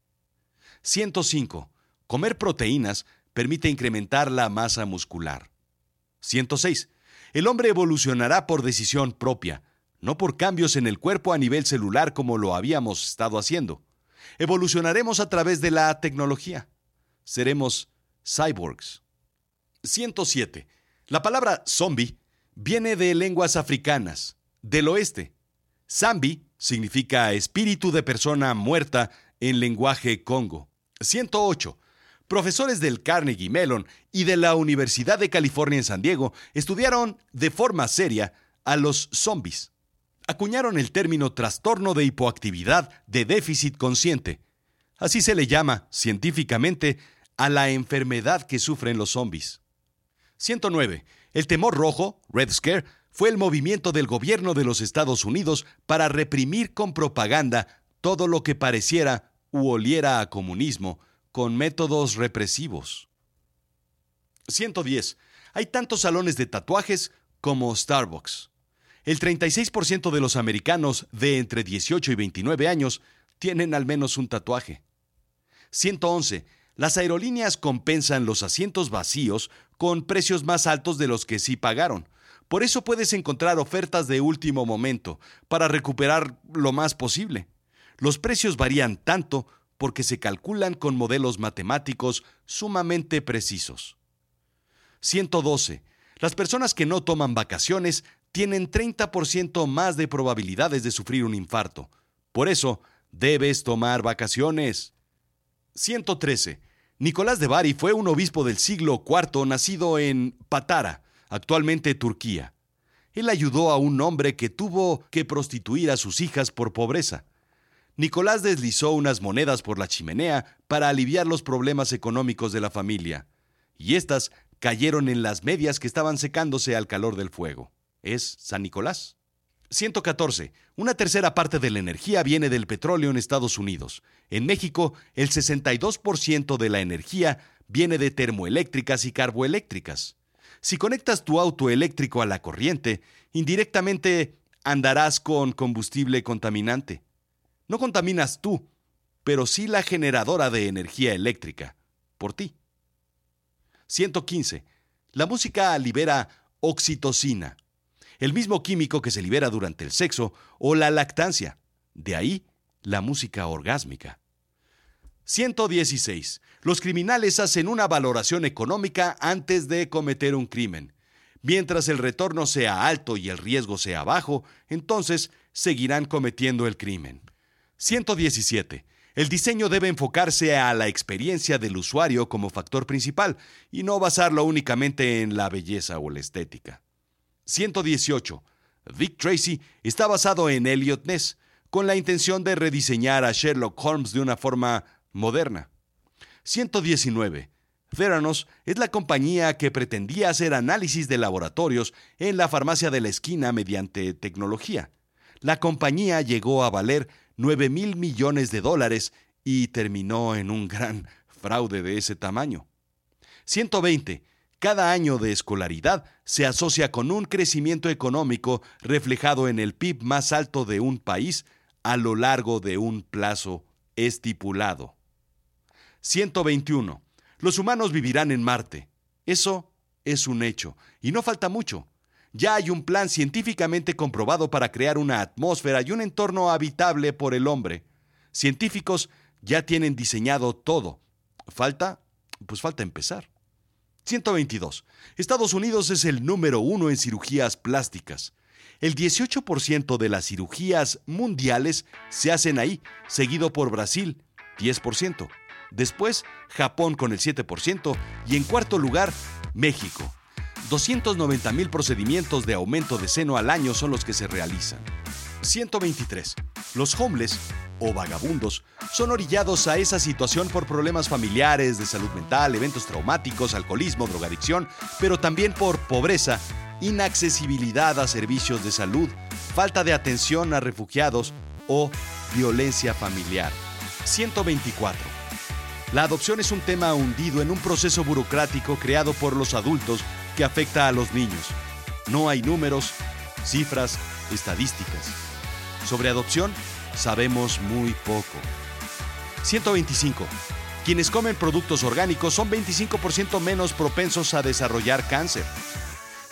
105. 0.81 1.69
Comer 2.07 2.37
proteínas 2.37 3.05
permite 3.35 3.67
incrementar 3.67 4.31
la 4.31 4.47
masa 4.47 4.85
muscular. 4.85 5.51
106. 6.21 6.89
El 7.33 7.47
hombre 7.47 7.67
evolucionará 7.67 8.47
por 8.47 8.63
decisión 8.63 9.11
propia, 9.11 9.61
no 9.99 10.17
por 10.17 10.37
cambios 10.37 10.77
en 10.77 10.87
el 10.87 10.99
cuerpo 10.99 11.33
a 11.33 11.37
nivel 11.37 11.65
celular 11.65 12.13
como 12.13 12.37
lo 12.37 12.55
habíamos 12.55 13.05
estado 13.05 13.37
haciendo. 13.37 13.83
Evolucionaremos 14.39 15.19
a 15.19 15.27
través 15.27 15.59
de 15.59 15.69
la 15.69 15.99
tecnología. 15.99 16.69
Seremos 17.25 17.89
cyborgs. 18.25 19.03
107. 19.83 20.67
La 21.07 21.21
palabra 21.21 21.61
zombie 21.67 22.17
viene 22.55 22.95
de 22.95 23.13
lenguas 23.15 23.57
africanas, 23.57 24.37
del 24.61 24.87
oeste. 24.87 25.33
Zambi 25.91 26.47
significa 26.57 27.33
espíritu 27.33 27.91
de 27.91 28.01
persona 28.01 28.53
muerta 28.53 29.11
en 29.41 29.59
lenguaje 29.59 30.23
congo. 30.23 30.69
108. 31.01 31.77
Profesores 32.27 32.79
del 32.79 33.03
Carnegie 33.03 33.49
Mellon 33.49 33.87
y 34.11 34.23
de 34.23 34.37
la 34.37 34.55
Universidad 34.55 35.19
de 35.19 35.29
California 35.29 35.77
en 35.77 35.83
San 35.83 36.01
Diego 36.01 36.33
estudiaron 36.53 37.17
de 37.33 37.51
forma 37.51 37.87
seria 37.87 38.33
a 38.63 38.77
los 38.77 39.09
zombies. 39.11 39.71
Acuñaron 40.27 40.79
el 40.79 40.91
término 40.91 41.33
trastorno 41.33 41.93
de 41.93 42.03
hipoactividad 42.05 42.89
de 43.05 43.25
déficit 43.25 43.77
consciente. 43.77 44.41
Así 44.97 45.21
se 45.21 45.35
le 45.35 45.45
llama, 45.45 45.87
científicamente, 45.91 46.97
a 47.37 47.49
la 47.49 47.69
enfermedad 47.69 48.47
que 48.47 48.57
sufren 48.57 48.97
los 48.97 49.11
zombies. 49.11 49.61
109. 50.37 51.05
El 51.33 51.47
temor 51.47 51.75
rojo, 51.75 52.21
Red 52.29 52.49
Scare, 52.49 52.85
fue 53.11 53.29
el 53.29 53.37
movimiento 53.37 53.91
del 53.91 54.07
gobierno 54.07 54.53
de 54.53 54.63
los 54.63 54.81
Estados 54.81 55.25
Unidos 55.25 55.65
para 55.85 56.09
reprimir 56.09 56.73
con 56.73 56.93
propaganda 56.93 57.67
todo 58.01 58.27
lo 58.27 58.41
que 58.41 58.55
pareciera 58.55 59.31
u 59.51 59.69
oliera 59.69 60.19
a 60.19 60.29
comunismo, 60.29 60.99
con 61.35 61.57
métodos 61.57 62.15
represivos. 62.15 63.09
110. 64.47 65.17
Hay 65.51 65.65
tantos 65.65 65.99
salones 65.99 66.37
de 66.37 66.45
tatuajes 66.45 67.11
como 67.41 67.75
Starbucks. 67.75 68.51
El 69.03 69.19
36% 69.19 70.11
de 70.11 70.21
los 70.21 70.37
americanos 70.37 71.07
de 71.11 71.39
entre 71.39 71.65
18 71.65 72.13
y 72.13 72.15
29 72.15 72.69
años 72.69 73.01
tienen 73.37 73.73
al 73.73 73.85
menos 73.85 74.17
un 74.17 74.29
tatuaje. 74.29 74.81
111. 75.71 76.45
Las 76.77 76.95
aerolíneas 76.95 77.57
compensan 77.57 78.25
los 78.25 78.41
asientos 78.41 78.89
vacíos 78.89 79.51
con 79.77 80.03
precios 80.05 80.45
más 80.45 80.67
altos 80.67 80.97
de 80.97 81.09
los 81.09 81.25
que 81.25 81.39
sí 81.39 81.57
pagaron. 81.57 82.07
Por 82.47 82.63
eso 82.63 82.85
puedes 82.85 83.11
encontrar 83.11 83.59
ofertas 83.59 84.07
de 84.07 84.21
último 84.21 84.65
momento 84.65 85.19
para 85.49 85.67
recuperar 85.67 86.39
lo 86.53 86.71
más 86.71 86.95
posible. 86.95 87.49
Los 87.97 88.19
precios 88.19 88.55
varían 88.55 88.95
tanto 88.95 89.47
porque 89.77 90.03
se 90.03 90.19
calculan 90.19 90.73
con 90.73 90.95
modelos 90.95 91.39
matemáticos 91.39 92.23
sumamente 92.45 93.21
precisos. 93.21 93.97
112. 95.01 95.83
Las 96.19 96.33
personas 96.35 96.73
que 96.73 96.85
no 96.85 97.03
toman 97.03 97.35
vacaciones 97.35 98.03
tienen 98.31 98.69
30% 98.69 99.67
más 99.67 99.97
de 99.97 100.07
probabilidades 100.07 100.83
de 100.83 100.91
sufrir 100.91 101.23
un 101.23 101.35
infarto. 101.35 101.89
Por 102.31 102.49
eso, 102.49 102.81
debes 103.11 103.63
tomar 103.63 104.01
vacaciones. 104.01 104.93
113. 105.75 106.59
Nicolás 106.97 107.39
de 107.39 107.47
Bari 107.47 107.73
fue 107.73 107.93
un 107.93 108.07
obispo 108.07 108.43
del 108.43 108.57
siglo 108.57 109.03
IV 109.07 109.45
nacido 109.45 109.99
en 109.99 110.37
Patara, 110.49 111.03
actualmente 111.29 111.95
Turquía. 111.95 112.53
Él 113.13 113.29
ayudó 113.29 113.71
a 113.71 113.77
un 113.77 113.99
hombre 114.01 114.35
que 114.35 114.49
tuvo 114.49 115.03
que 115.11 115.23
prostituir 115.23 115.91
a 115.91 115.97
sus 115.97 116.19
hijas 116.19 116.51
por 116.51 116.73
pobreza. 116.73 117.25
Nicolás 117.97 118.43
deslizó 118.43 118.91
unas 118.91 119.21
monedas 119.21 119.61
por 119.61 119.79
la 119.79 119.87
chimenea 119.87 120.57
para 120.67 120.89
aliviar 120.89 121.27
los 121.27 121.43
problemas 121.43 121.93
económicos 121.93 122.51
de 122.51 122.59
la 122.59 122.69
familia, 122.69 123.27
y 123.77 123.95
éstas 123.95 124.31
cayeron 124.59 125.07
en 125.07 125.21
las 125.21 125.43
medias 125.43 125.79
que 125.79 125.87
estaban 125.87 126.17
secándose 126.17 126.75
al 126.75 126.87
calor 126.87 127.15
del 127.15 127.29
fuego. 127.29 127.71
Es 128.03 128.35
San 128.39 128.63
Nicolás. 128.63 129.15
114. 129.69 130.53
Una 130.75 130.93
tercera 130.93 131.33
parte 131.33 131.59
de 131.59 131.69
la 131.69 131.79
energía 131.79 132.21
viene 132.23 132.49
del 132.49 132.67
petróleo 132.67 133.09
en 133.09 133.17
Estados 133.17 133.57
Unidos. 133.57 134.03
En 134.29 134.45
México, 134.45 134.93
el 135.13 135.29
62% 135.29 136.57
de 136.57 136.69
la 136.69 136.81
energía 136.81 137.39
viene 137.67 137.97
de 137.97 138.11
termoeléctricas 138.11 139.05
y 139.05 139.11
carboeléctricas. 139.11 140.17
Si 140.61 140.77
conectas 140.77 141.23
tu 141.23 141.39
auto 141.39 141.69
eléctrico 141.69 142.21
a 142.21 142.25
la 142.25 142.41
corriente, 142.41 143.01
indirectamente 143.33 144.37
andarás 144.63 145.19
con 145.19 145.51
combustible 145.51 146.23
contaminante. 146.23 147.04
No 147.67 147.79
contaminas 147.79 148.41
tú, 148.41 148.69
pero 149.23 149.45
sí 149.45 149.67
la 149.67 149.81
generadora 149.81 150.49
de 150.49 150.67
energía 150.67 151.13
eléctrica, 151.13 151.75
por 152.17 152.33
ti. 152.33 152.55
115. 153.87 154.63
La 155.11 155.25
música 155.25 155.77
libera 155.77 156.29
oxitocina, 156.59 157.57
el 158.19 158.33
mismo 158.33 158.63
químico 158.63 159.01
que 159.01 159.11
se 159.11 159.21
libera 159.21 159.49
durante 159.49 159.83
el 159.83 159.91
sexo 159.91 160.33
o 160.59 160.75
la 160.75 160.91
lactancia. 160.91 161.57
De 161.93 162.15
ahí 162.15 162.45
la 162.81 163.01
música 163.01 163.47
orgásmica. 163.47 164.19
116. 165.25 166.41
Los 166.61 166.81
criminales 166.81 167.39
hacen 167.39 167.67
una 167.67 167.87
valoración 167.87 168.45
económica 168.45 169.15
antes 169.19 169.67
de 169.67 169.89
cometer 169.89 170.35
un 170.35 170.45
crimen. 170.45 170.93
Mientras 171.41 171.89
el 171.89 171.97
retorno 171.97 172.45
sea 172.45 172.87
alto 172.87 173.17
y 173.17 173.29
el 173.29 173.37
riesgo 173.37 173.77
sea 173.77 174.03
bajo, 174.03 174.43
entonces 174.67 175.31
seguirán 175.51 176.05
cometiendo 176.05 176.67
el 176.67 176.77
crimen. 176.77 177.21
117. 177.77 178.85
El 179.15 179.29
diseño 179.29 179.69
debe 179.69 179.87
enfocarse 179.87 180.57
a 180.57 180.73
la 180.73 180.87
experiencia 180.87 181.57
del 181.57 181.77
usuario 181.77 182.27
como 182.27 182.49
factor 182.49 182.85
principal 182.85 183.37
y 183.71 183.83
no 183.83 183.99
basarlo 183.99 184.43
únicamente 184.43 185.21
en 185.21 185.37
la 185.37 185.47
belleza 185.49 185.99
o 185.99 186.09
la 186.09 186.19
estética. 186.19 186.81
118. 187.45 188.43
Dick 188.97 189.17
Tracy 189.17 189.61
está 189.83 190.07
basado 190.07 190.49
en 190.49 190.67
Elliot 190.67 191.05
Ness, 191.05 191.37
con 191.69 191.87
la 191.87 191.95
intención 191.95 192.43
de 192.43 192.55
rediseñar 192.55 193.23
a 193.23 193.31
Sherlock 193.31 193.83
Holmes 193.83 194.11
de 194.11 194.21
una 194.21 194.37
forma 194.37 194.83
moderna. 195.11 195.69
119. 196.43 197.49
Theranos 197.95 198.47
es 198.65 198.77
la 198.77 198.89
compañía 198.89 199.57
que 199.57 199.71
pretendía 199.71 200.29
hacer 200.29 200.53
análisis 200.53 201.07
de 201.07 201.17
laboratorios 201.17 201.93
en 202.19 202.37
la 202.37 202.47
farmacia 202.47 202.91
de 202.91 203.01
la 203.01 203.09
esquina 203.09 203.51
mediante 203.51 204.13
tecnología. 204.13 204.91
La 205.39 205.59
compañía 205.59 206.21
llegó 206.21 206.63
a 206.63 206.69
valer 206.69 207.07
9 207.37 207.69
mil 207.69 207.95
millones 207.95 208.51
de 208.51 208.61
dólares 208.61 209.13
y 209.43 209.67
terminó 209.67 210.35
en 210.35 210.51
un 210.51 210.67
gran 210.67 211.07
fraude 211.27 211.81
de 211.81 211.97
ese 211.97 212.15
tamaño. 212.15 212.67
120. 213.45 214.23
Cada 214.59 214.91
año 214.91 215.17
de 215.17 215.31
escolaridad 215.31 216.05
se 216.23 216.45
asocia 216.45 216.91
con 216.91 217.11
un 217.11 217.25
crecimiento 217.25 217.89
económico 217.89 218.61
reflejado 218.81 219.47
en 219.47 219.59
el 219.59 219.75
PIB 219.75 220.01
más 220.01 220.31
alto 220.31 220.65
de 220.65 220.79
un 220.79 220.97
país 220.97 221.45
a 221.83 221.97
lo 221.97 222.15
largo 222.15 222.59
de 222.59 222.77
un 222.77 223.03
plazo 223.03 223.63
estipulado. 223.95 224.95
121. 226.01 227.01
Los 227.39 227.59
humanos 227.59 227.91
vivirán 227.91 228.31
en 228.31 228.41
Marte. 228.41 228.89
Eso 229.25 229.71
es 230.03 230.27
un 230.27 230.41
hecho, 230.41 230.77
y 231.01 231.11
no 231.11 231.21
falta 231.21 231.49
mucho. 231.49 231.87
Ya 232.37 232.55
hay 232.55 232.69
un 232.69 232.83
plan 232.83 233.07
científicamente 233.07 233.95
comprobado 233.95 234.51
para 234.51 234.69
crear 234.69 234.97
una 234.97 235.21
atmósfera 235.21 235.81
y 235.81 235.91
un 235.93 236.01
entorno 236.01 236.51
habitable 236.51 237.13
por 237.13 237.33
el 237.33 237.47
hombre. 237.47 237.85
Científicos 238.33 239.09
ya 239.41 239.65
tienen 239.65 239.95
diseñado 239.95 240.53
todo. 240.53 240.99
Falta, 241.47 242.01
pues 242.45 242.59
falta 242.59 242.83
empezar. 242.83 243.29
122. 244.03 244.83
Estados 245.15 245.53
Unidos 245.53 245.89
es 245.91 246.03
el 246.03 246.25
número 246.25 246.59
uno 246.59 246.89
en 246.89 246.97
cirugías 246.97 247.55
plásticas. 247.55 248.33
El 248.81 248.95
18% 248.95 249.97
de 249.97 250.09
las 250.09 250.25
cirugías 250.25 250.99
mundiales 251.05 251.85
se 252.09 252.33
hacen 252.33 252.59
ahí, 252.59 252.81
seguido 253.07 253.53
por 253.53 253.71
Brasil, 253.71 254.21
10%. 254.59 255.29
Después, 255.71 256.25
Japón 256.49 256.95
con 256.95 257.13
el 257.13 257.19
7% 257.19 257.97
y 258.27 258.35
en 258.35 258.43
cuarto 258.43 258.77
lugar, 258.77 259.13
México. 259.53 260.13
290 260.69 261.51
mil 261.51 261.69
procedimientos 261.69 262.45
de 262.45 262.55
aumento 262.55 262.97
de 262.97 263.07
seno 263.07 263.37
al 263.37 263.49
año 263.49 263.73
son 263.73 263.91
los 263.91 264.03
que 264.03 264.13
se 264.13 264.27
realizan. 264.27 264.79
123. 265.41 266.35
Los 266.73 266.99
homeless 266.99 267.39
o 267.79 267.93
vagabundos 267.93 268.63
son 268.91 269.11
orillados 269.11 269.67
a 269.67 269.77
esa 269.77 269.99
situación 269.99 270.47
por 270.47 270.65
problemas 270.65 271.07
familiares, 271.07 271.77
de 271.77 271.85
salud 271.85 272.09
mental, 272.15 272.55
eventos 272.55 272.85
traumáticos, 272.85 273.53
alcoholismo, 273.53 274.07
drogadicción, 274.07 274.67
pero 274.99 275.19
también 275.19 275.53
por 275.53 275.77
pobreza, 275.79 276.39
inaccesibilidad 276.81 277.99
a 277.99 278.07
servicios 278.07 278.63
de 278.63 278.71
salud, 278.71 279.09
falta 279.53 279.83
de 279.83 279.93
atención 279.93 280.53
a 280.53 280.59
refugiados 280.59 281.33
o 281.67 281.91
violencia 282.35 282.93
familiar. 282.93 283.51
124. 284.03 284.99
La 285.93 286.03
adopción 286.03 286.39
es 286.39 286.51
un 286.51 286.59
tema 286.61 286.93
hundido 286.93 287.41
en 287.41 287.51
un 287.51 287.57
proceso 287.57 288.03
burocrático 288.03 288.75
creado 288.75 289.13
por 289.13 289.35
los 289.35 289.53
adultos 289.53 290.01
que 290.35 290.43
afecta 290.43 290.87
a 290.87 290.91
los 290.91 291.13
niños. 291.13 291.47
No 292.07 292.29
hay 292.29 292.41
números, 292.41 292.91
cifras, 293.43 293.97
estadísticas. 294.31 295.07
Sobre 295.87 296.09
adopción, 296.09 296.53
sabemos 296.95 297.59
muy 297.61 297.91
poco. 298.05 298.37
125. 299.43 300.25
Quienes 300.83 301.09
comen 301.09 301.35
productos 301.35 301.83
orgánicos 301.83 302.33
son 302.33 302.49
25% 302.49 303.39
menos 303.39 303.73
propensos 303.73 304.33
a 304.33 304.41
desarrollar 304.41 305.07
cáncer. 305.07 305.43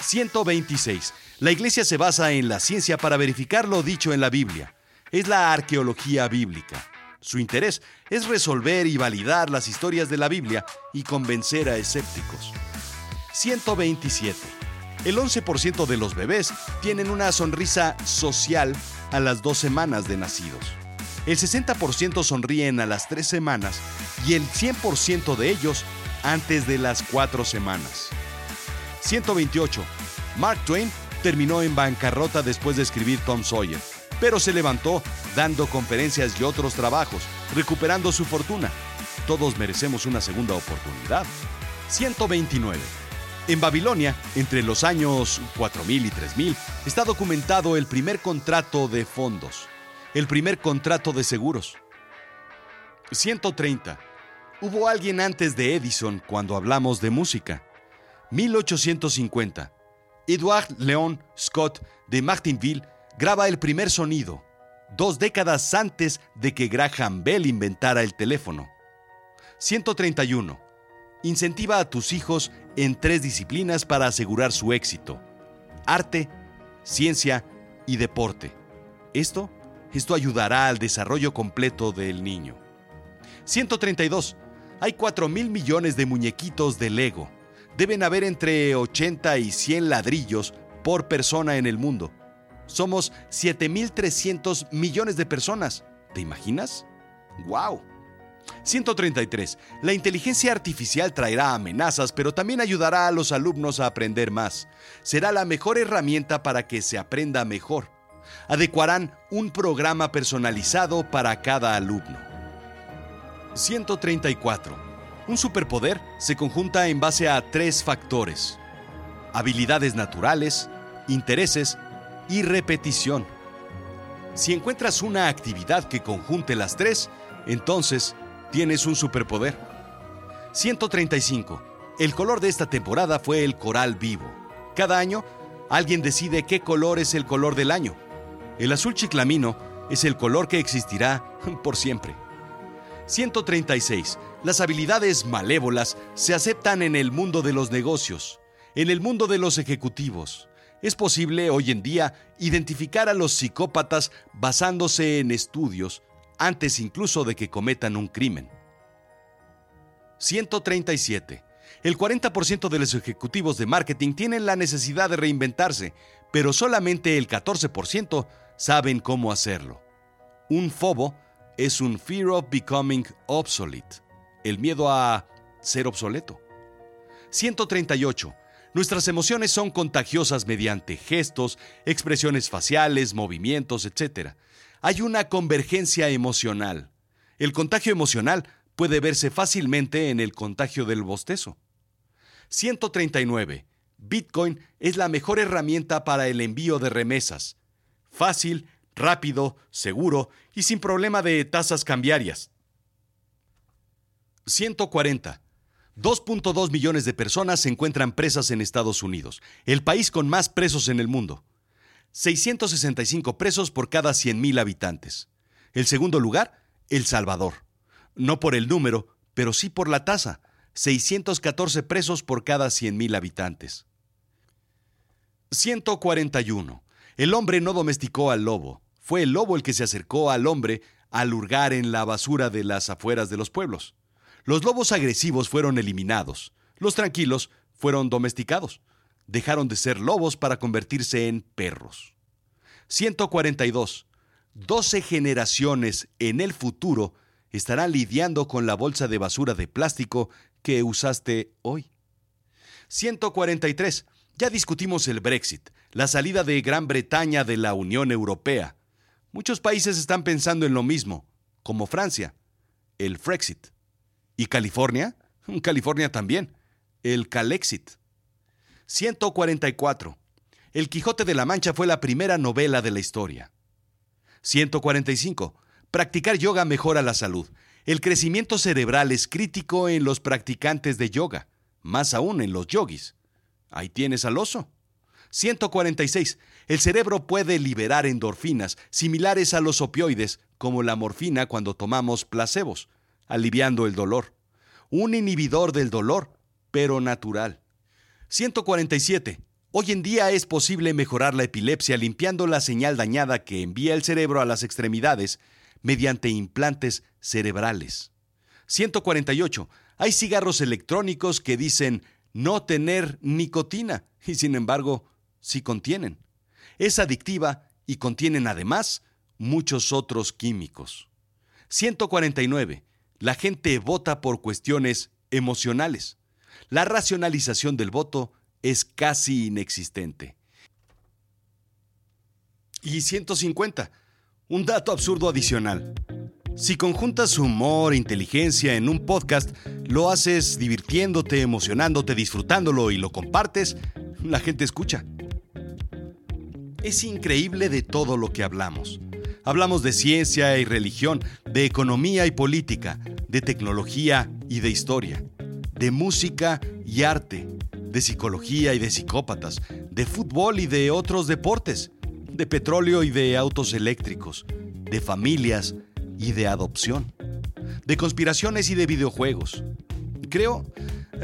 126. 0.02 1.14
La 1.40 1.52
iglesia 1.52 1.86
se 1.86 1.98
basa 1.98 2.32
en 2.32 2.50
la 2.50 2.60
ciencia 2.60 2.98
para 2.98 3.18
verificar 3.18 3.68
lo 3.68 3.84
dicho 3.84 4.14
en 4.14 4.22
la 4.22 4.30
Biblia. 4.30 4.76
Es 5.12 5.28
la 5.28 5.54
arqueología 5.54 6.28
bíblica. 6.28 6.84
Su 7.20 7.40
interés 7.40 7.82
es 8.10 8.28
resolver 8.28 8.86
y 8.86 8.98
validar 8.98 9.50
las 9.50 9.68
historias 9.68 10.10
de 10.10 10.18
la 10.18 10.28
Biblia 10.28 10.66
y 10.92 11.04
convencer 11.04 11.70
a 11.70 11.78
escépticos. 11.78 12.52
127. 13.34 14.38
El 15.06 15.18
11% 15.18 15.86
de 15.86 15.98
los 15.98 16.16
bebés 16.16 16.54
tienen 16.82 17.10
una 17.10 17.32
sonrisa 17.32 17.98
social 18.06 18.74
a 19.12 19.20
las 19.20 19.42
dos 19.42 19.58
semanas 19.58 20.08
de 20.08 20.18
nacidos. 20.18 20.64
El 21.26 21.38
60% 21.38 22.24
sonríen 22.24 22.80
a 22.80 22.86
las 22.86 23.10
tres 23.10 23.28
semanas 23.28 23.80
y 24.26 24.36
el 24.36 24.44
100% 24.44 25.36
de 25.36 25.50
ellos 25.50 25.84
antes 26.22 26.68
de 26.68 26.78
las 26.78 27.04
cuatro 27.04 27.44
semanas. 27.44 28.10
128. 29.02 29.84
Mark 30.38 30.60
Twain 30.66 30.90
terminó 31.22 31.62
en 31.62 31.76
bancarrota 31.76 32.42
después 32.42 32.78
de 32.78 32.84
escribir 32.84 33.20
Tom 33.26 33.44
Sawyer, 33.44 33.80
pero 34.20 34.40
se 34.40 34.54
levantó 34.54 35.02
dando 35.36 35.68
conferencias 35.68 36.40
y 36.40 36.44
otros 36.44 36.76
trabajos, 36.76 37.24
recuperando 37.56 38.12
su 38.12 38.26
fortuna. 38.26 38.70
Todos 39.28 39.58
merecemos 39.58 40.06
una 40.06 40.22
segunda 40.22 40.54
oportunidad. 40.54 41.26
129. 41.90 43.03
En 43.46 43.60
Babilonia, 43.60 44.16
entre 44.36 44.64
los 44.64 44.86
años 44.86 45.42
4000 45.58 46.06
y 46.06 46.10
3000, 46.10 46.56
está 46.86 47.04
documentado 47.04 47.76
el 47.76 47.88
primer 47.88 48.20
contrato 48.20 48.88
de 48.88 49.04
fondos, 49.04 49.68
el 50.14 50.28
primer 50.28 50.60
contrato 50.60 51.12
de 51.12 51.26
seguros. 51.26 51.76
130. 53.12 54.00
Hubo 54.62 54.88
alguien 54.88 55.20
antes 55.20 55.58
de 55.58 55.76
Edison 55.76 56.24
cuando 56.26 56.56
hablamos 56.56 57.02
de 57.02 57.10
música. 57.10 57.64
1850. 58.32 59.74
Edward 60.26 60.68
Leon 60.78 61.22
Scott 61.38 61.86
de 62.08 62.22
Martinville 62.22 62.88
graba 63.20 63.50
el 63.50 63.60
primer 63.60 63.92
sonido, 63.92 64.42
dos 64.96 65.20
décadas 65.20 65.74
antes 65.74 66.22
de 66.36 66.54
que 66.54 66.70
Graham 66.70 67.26
Bell 67.26 67.46
inventara 67.46 68.04
el 68.04 68.16
teléfono. 68.16 68.70
131. 69.58 70.58
Incentiva 71.24 71.80
a 71.80 71.90
tus 71.90 72.14
hijos 72.14 72.52
en 72.76 72.96
tres 72.96 73.22
disciplinas 73.22 73.86
para 73.86 74.08
asegurar 74.08 74.52
su 74.52 74.74
éxito. 74.74 75.20
Arte, 75.86 76.30
ciencia 76.84 77.46
y 77.86 77.98
deporte. 77.98 78.52
Esto, 79.14 79.50
esto 79.94 80.16
ayudará 80.16 80.68
al 80.68 80.78
desarrollo 80.78 81.34
completo 81.34 81.92
del 81.92 82.24
niño. 82.24 82.58
132. 83.46 84.38
Hay 84.80 84.94
4 84.94 85.30
mil 85.30 85.50
millones 85.50 85.96
de 85.96 86.06
muñequitos 86.06 86.80
de 86.80 86.90
Lego. 86.90 87.30
Deben 87.78 88.04
haber 88.04 88.24
entre 88.24 88.76
80 88.76 89.38
y 89.38 89.52
100 89.52 89.90
ladrillos 89.90 90.54
por 90.84 91.08
persona 91.08 91.58
en 91.58 91.66
el 91.66 91.78
mundo. 91.78 92.12
Somos 92.66 93.12
7.300 93.30 94.68
millones 94.72 95.16
de 95.16 95.26
personas. 95.26 95.84
¿Te 96.14 96.22
imaginas? 96.22 96.86
¡Wow! 97.46 97.82
133. 98.64 99.58
La 99.82 99.94
inteligencia 99.94 100.52
artificial 100.52 101.14
traerá 101.14 101.54
amenazas, 101.54 102.12
pero 102.12 102.34
también 102.34 102.62
ayudará 102.62 103.08
a 103.08 103.12
los 103.12 103.32
alumnos 103.32 103.80
a 103.80 103.88
aprender 103.88 104.32
más. 104.32 104.68
Será 105.02 105.32
la 105.32 105.46
mejor 105.46 105.78
herramienta 105.78 106.44
para 106.44 106.68
que 106.68 106.82
se 106.82 106.98
aprenda 106.98 107.46
mejor. 107.46 107.90
Adecuarán 108.48 109.16
un 109.30 109.52
programa 109.52 110.12
personalizado 110.12 111.10
para 111.10 111.42
cada 111.42 111.76
alumno. 111.76 112.18
134. 113.54 114.76
Un 115.28 115.38
superpoder 115.38 116.02
se 116.18 116.36
conjunta 116.36 116.88
en 116.88 117.00
base 117.00 117.30
a 117.30 117.52
tres 117.52 117.84
factores. 117.84 118.58
Habilidades 119.34 119.96
naturales, 119.96 120.70
intereses 121.08 121.78
y 122.30 122.42
repetición. 122.42 123.26
Si 124.36 124.54
encuentras 124.54 125.02
una 125.02 125.28
actividad 125.28 125.88
que 125.88 126.02
conjunte 126.02 126.56
las 126.56 126.76
tres, 126.76 127.10
entonces 127.46 128.16
tienes 128.54 128.86
un 128.86 128.96
superpoder. 128.96 129.58
135. 130.52 131.60
El 131.98 132.14
color 132.14 132.40
de 132.40 132.50
esta 132.50 132.70
temporada 132.70 133.18
fue 133.18 133.44
el 133.44 133.58
coral 133.58 133.96
vivo. 133.96 134.32
Cada 134.76 135.00
año, 135.00 135.26
alguien 135.72 136.04
decide 136.04 136.44
qué 136.44 136.60
color 136.60 137.00
es 137.00 137.16
el 137.16 137.26
color 137.26 137.56
del 137.56 137.72
año. 137.72 137.96
El 138.60 138.72
azul 138.72 138.94
chiclamino 138.94 139.58
es 139.90 140.04
el 140.04 140.18
color 140.18 140.48
que 140.48 140.60
existirá 140.60 141.40
por 141.64 141.76
siempre. 141.76 142.16
136. 143.08 144.20
Las 144.44 144.62
habilidades 144.62 145.26
malévolas 145.26 145.98
se 146.14 146.36
aceptan 146.36 146.84
en 146.84 146.96
el 146.96 147.12
mundo 147.12 147.42
de 147.42 147.54
los 147.54 147.72
negocios, 147.72 148.40
en 148.76 148.92
el 148.92 149.02
mundo 149.02 149.26
de 149.26 149.40
los 149.40 149.58
ejecutivos. 149.58 150.48
Es 150.84 150.94
posible 150.94 151.50
hoy 151.50 151.72
en 151.72 151.82
día 151.82 152.14
identificar 152.38 153.10
a 153.10 153.16
los 153.16 153.34
psicópatas 153.34 154.12
basándose 154.32 155.18
en 155.18 155.32
estudios 155.32 156.04
antes 156.46 156.80
incluso 156.80 157.24
de 157.24 157.36
que 157.36 157.50
cometan 157.50 157.96
un 157.96 158.08
crimen. 158.08 158.50
137. 160.18 161.44
El 161.84 161.98
40% 161.98 162.70
de 162.70 162.80
los 162.80 162.94
ejecutivos 162.94 163.58
de 163.58 163.66
marketing 163.66 164.14
tienen 164.14 164.46
la 164.46 164.58
necesidad 164.58 165.10
de 165.10 165.16
reinventarse, 165.16 165.94
pero 166.32 166.52
solamente 166.52 167.18
el 167.18 167.28
14% 167.28 168.28
saben 168.58 169.00
cómo 169.00 169.32
hacerlo. 169.32 169.82
Un 170.50 170.70
FOBO 170.70 171.16
es 171.58 171.80
un 171.80 171.98
Fear 171.98 172.28
of 172.30 172.46
Becoming 172.52 173.06
Obsolete, 173.28 173.98
el 174.44 174.60
miedo 174.60 174.92
a 174.92 175.26
ser 175.62 175.88
obsoleto. 175.88 176.42
138. 177.30 178.34
Nuestras 178.74 179.08
emociones 179.08 179.52
son 179.52 179.70
contagiosas 179.72 180.46
mediante 180.46 180.98
gestos, 180.98 181.58
expresiones 181.86 182.50
faciales, 182.50 183.14
movimientos, 183.14 183.86
etc 183.86 184.36
hay 184.84 185.00
una 185.00 185.30
convergencia 185.30 186.10
emocional. 186.10 186.92
El 187.40 187.54
contagio 187.54 187.94
emocional 187.94 188.44
puede 188.76 189.00
verse 189.00 189.32
fácilmente 189.32 190.10
en 190.10 190.20
el 190.20 190.34
contagio 190.34 190.84
del 190.84 191.04
bostezo. 191.04 191.58
139. 192.50 193.66
Bitcoin 193.98 194.60
es 194.82 194.98
la 194.98 195.08
mejor 195.08 195.40
herramienta 195.40 196.04
para 196.04 196.28
el 196.28 196.42
envío 196.42 196.80
de 196.80 196.90
remesas. 196.90 197.56
Fácil, 198.12 198.68
rápido, 198.94 199.56
seguro 199.72 200.30
y 200.54 200.64
sin 200.64 200.80
problema 200.80 201.22
de 201.22 201.46
tasas 201.46 201.86
cambiarias. 201.86 202.52
140. 204.48 205.42
2.2 205.96 206.72
millones 206.72 207.06
de 207.06 207.14
personas 207.14 207.62
se 207.62 207.70
encuentran 207.70 208.12
presas 208.12 208.52
en 208.52 208.60
Estados 208.60 209.02
Unidos, 209.02 209.42
el 209.66 209.82
país 209.82 210.12
con 210.12 210.28
más 210.28 210.50
presos 210.50 210.90
en 210.90 211.00
el 211.00 211.08
mundo. 211.08 211.46
665 212.14 213.40
presos 213.40 213.72
por 213.72 213.90
cada 213.90 214.12
100.000 214.12 214.60
habitantes. 214.60 215.30
El 215.74 215.88
segundo 215.88 216.20
lugar, 216.20 216.64
El 216.90 217.06
Salvador. 217.06 217.66
No 218.16 218.40
por 218.40 218.54
el 218.54 218.68
número, 218.68 219.08
pero 219.34 219.52
sí 219.52 219.70
por 219.70 219.90
la 219.90 220.06
tasa. 220.06 220.40
614 220.76 221.82
presos 221.82 222.22
por 222.22 222.44
cada 222.44 222.68
100.000 222.68 223.18
habitantes. 223.18 223.88
141. 225.50 226.84
El 227.18 227.34
hombre 227.34 227.62
no 227.62 227.74
domesticó 227.74 228.30
al 228.30 228.46
lobo. 228.46 228.84
Fue 229.02 229.24
el 229.24 229.32
lobo 229.32 229.56
el 229.56 229.64
que 229.64 229.74
se 229.74 229.84
acercó 229.84 230.30
al 230.30 230.46
hombre 230.46 230.84
al 231.10 231.34
hurgar 231.34 231.74
en 231.74 231.92
la 231.92 232.06
basura 232.06 232.52
de 232.52 232.64
las 232.64 232.92
afueras 232.92 233.32
de 233.32 233.38
los 233.38 233.50
pueblos. 233.50 233.96
Los 234.44 234.64
lobos 234.64 234.92
agresivos 234.92 235.50
fueron 235.50 235.80
eliminados. 235.80 236.54
Los 236.78 236.94
tranquilos 236.94 237.50
fueron 237.74 238.10
domesticados. 238.10 238.82
Dejaron 239.28 239.68
de 239.68 239.76
ser 239.76 240.00
lobos 240.00 240.38
para 240.38 240.60
convertirse 240.60 241.28
en 241.28 241.42
perros. 241.42 242.16
142. 242.88 244.08
12 244.54 245.02
generaciones 245.02 246.10
en 246.20 246.42
el 246.42 246.54
futuro 246.54 247.14
estarán 247.50 247.92
lidiando 247.92 248.48
con 248.48 248.66
la 248.66 248.76
bolsa 248.76 249.08
de 249.08 249.18
basura 249.18 249.54
de 249.54 249.68
plástico 249.68 250.30
que 250.62 250.84
usaste 250.84 251.54
hoy. 251.62 251.92
143. 252.88 254.06
Ya 254.36 254.50
discutimos 254.50 255.08
el 255.08 255.20
Brexit, 255.20 255.70
la 255.92 256.08
salida 256.08 256.44
de 256.44 256.62
Gran 256.62 256.88
Bretaña 256.88 257.44
de 257.44 257.58
la 257.58 257.74
Unión 257.74 258.12
Europea. 258.12 258.76
Muchos 259.32 259.60
países 259.60 259.98
están 259.98 260.24
pensando 260.24 260.66
en 260.66 260.74
lo 260.74 260.84
mismo, 260.84 261.26
como 261.62 261.88
Francia, 261.88 262.36
el 262.98 263.18
Frexit. 263.18 263.68
¿Y 264.38 264.48
California? 264.48 265.16
California 265.62 266.12
también, 266.12 266.56
el 267.04 267.30
Calexit. 267.30 267.92
144. 268.86 270.18
El 270.74 270.90
Quijote 270.90 271.24
de 271.26 271.34
la 271.34 271.46
Mancha 271.46 271.74
fue 271.74 271.88
la 271.88 272.02
primera 272.02 272.38
novela 272.38 272.82
de 272.82 272.92
la 272.92 273.00
historia. 273.00 273.52
145. 274.42 275.56
Practicar 275.92 276.38
yoga 276.38 276.66
mejora 276.66 277.02
la 277.02 277.14
salud. 277.14 277.50
El 277.86 278.02
crecimiento 278.02 278.58
cerebral 278.58 279.12
es 279.12 279.28
crítico 279.28 279.90
en 279.90 280.04
los 280.04 280.20
practicantes 280.20 280.98
de 280.98 281.10
yoga, 281.10 281.48
más 281.82 282.14
aún 282.14 282.42
en 282.42 282.52
los 282.52 282.68
yogis. 282.68 283.16
Ahí 283.70 283.90
tienes 283.90 284.26
al 284.26 284.38
oso. 284.38 284.70
146. 285.30 286.38
El 286.68 286.80
cerebro 286.80 287.26
puede 287.26 287.60
liberar 287.60 288.06
endorfinas 288.06 288.78
similares 288.90 289.54
a 289.54 289.62
los 289.62 289.82
opioides, 289.82 290.40
como 290.58 290.84
la 290.84 290.96
morfina 290.96 291.48
cuando 291.48 291.76
tomamos 291.76 292.24
placebos, 292.24 292.88
aliviando 293.28 293.88
el 293.88 293.96
dolor. 293.96 294.34
Un 294.90 295.16
inhibidor 295.16 295.72
del 295.72 295.90
dolor, 295.90 296.38
pero 296.72 297.02
natural. 297.02 297.63
147. 298.34 299.40
Hoy 299.70 299.92
en 299.92 300.02
día 300.02 300.32
es 300.32 300.48
posible 300.48 300.96
mejorar 300.96 301.36
la 301.36 301.44
epilepsia 301.44 301.98
limpiando 301.98 302.48
la 302.48 302.62
señal 302.62 302.98
dañada 302.98 303.44
que 303.44 303.62
envía 303.62 303.94
el 303.94 304.02
cerebro 304.02 304.42
a 304.42 304.46
las 304.46 304.64
extremidades 304.64 305.40
mediante 305.84 306.30
implantes 306.30 307.04
cerebrales. 307.20 308.12
148. 308.66 309.70
Hay 309.98 310.12
cigarros 310.12 310.62
electrónicos 310.62 311.42
que 311.42 311.58
dicen 311.58 312.02
no 312.34 312.64
tener 312.64 313.20
nicotina 313.22 314.04
y 314.26 314.34
sin 314.34 314.56
embargo 314.56 315.06
sí 315.40 315.62
contienen. 315.62 316.18
Es 316.80 316.98
adictiva 316.98 317.68
y 317.86 317.98
contienen 317.98 318.48
además 318.48 319.04
muchos 319.38 319.94
otros 319.94 320.34
químicos. 320.34 321.08
149. 321.70 322.84
La 323.20 323.36
gente 323.36 323.78
vota 323.78 324.22
por 324.22 324.42
cuestiones 324.42 325.12
emocionales. 325.30 326.18
La 326.74 326.86
racionalización 326.86 327.78
del 327.78 327.92
voto 327.92 328.32
es 328.64 328.84
casi 328.84 329.46
inexistente. 329.46 330.36
Y 332.82 333.02
150. 333.02 333.92
Un 334.48 334.66
dato 334.66 334.92
absurdo 334.92 335.30
adicional. 335.30 335.94
Si 336.58 336.76
conjuntas 336.76 337.38
humor 337.38 337.94
e 337.94 337.98
inteligencia 337.98 338.74
en 338.74 338.90
un 338.90 339.06
podcast, 339.06 339.56
lo 339.86 340.10
haces 340.10 340.58
divirtiéndote, 340.58 341.42
emocionándote, 341.42 342.16
disfrutándolo 342.16 342.90
y 342.90 342.98
lo 342.98 343.12
compartes, 343.12 343.78
la 344.24 344.40
gente 344.40 344.64
escucha. 344.64 345.06
Es 346.82 347.04
increíble 347.04 347.70
de 347.70 347.84
todo 347.84 348.18
lo 348.18 348.34
que 348.34 348.44
hablamos. 348.44 349.00
Hablamos 349.44 349.84
de 349.84 349.94
ciencia 349.94 350.58
y 350.58 350.66
religión, 350.66 351.24
de 351.46 351.66
economía 351.66 352.26
y 352.26 352.32
política, 352.32 353.00
de 353.28 353.42
tecnología 353.42 354.32
y 354.50 354.62
de 354.62 354.72
historia, 354.72 355.24
de 355.84 355.92
música 355.92 356.62
y 356.86 357.04
arte, 357.04 357.46
de 357.74 358.00
psicología 358.00 358.74
y 358.74 358.80
de 358.80 358.90
psicópatas, 358.90 359.62
de 359.92 360.06
fútbol 360.06 360.62
y 360.62 360.66
de 360.66 360.92
otros 360.92 361.28
deportes, 361.28 361.92
de 362.32 362.46
petróleo 362.46 363.04
y 363.04 363.10
de 363.10 363.36
autos 363.36 363.74
eléctricos, 363.74 364.46
de 364.86 365.02
familias, 365.02 365.76
y 366.18 366.32
de 366.32 366.48
adopción, 366.48 367.12
de 367.86 367.98
conspiraciones 367.98 368.70
y 368.70 368.76
de 368.76 368.86
videojuegos. 368.86 369.66
Creo, 370.30 370.64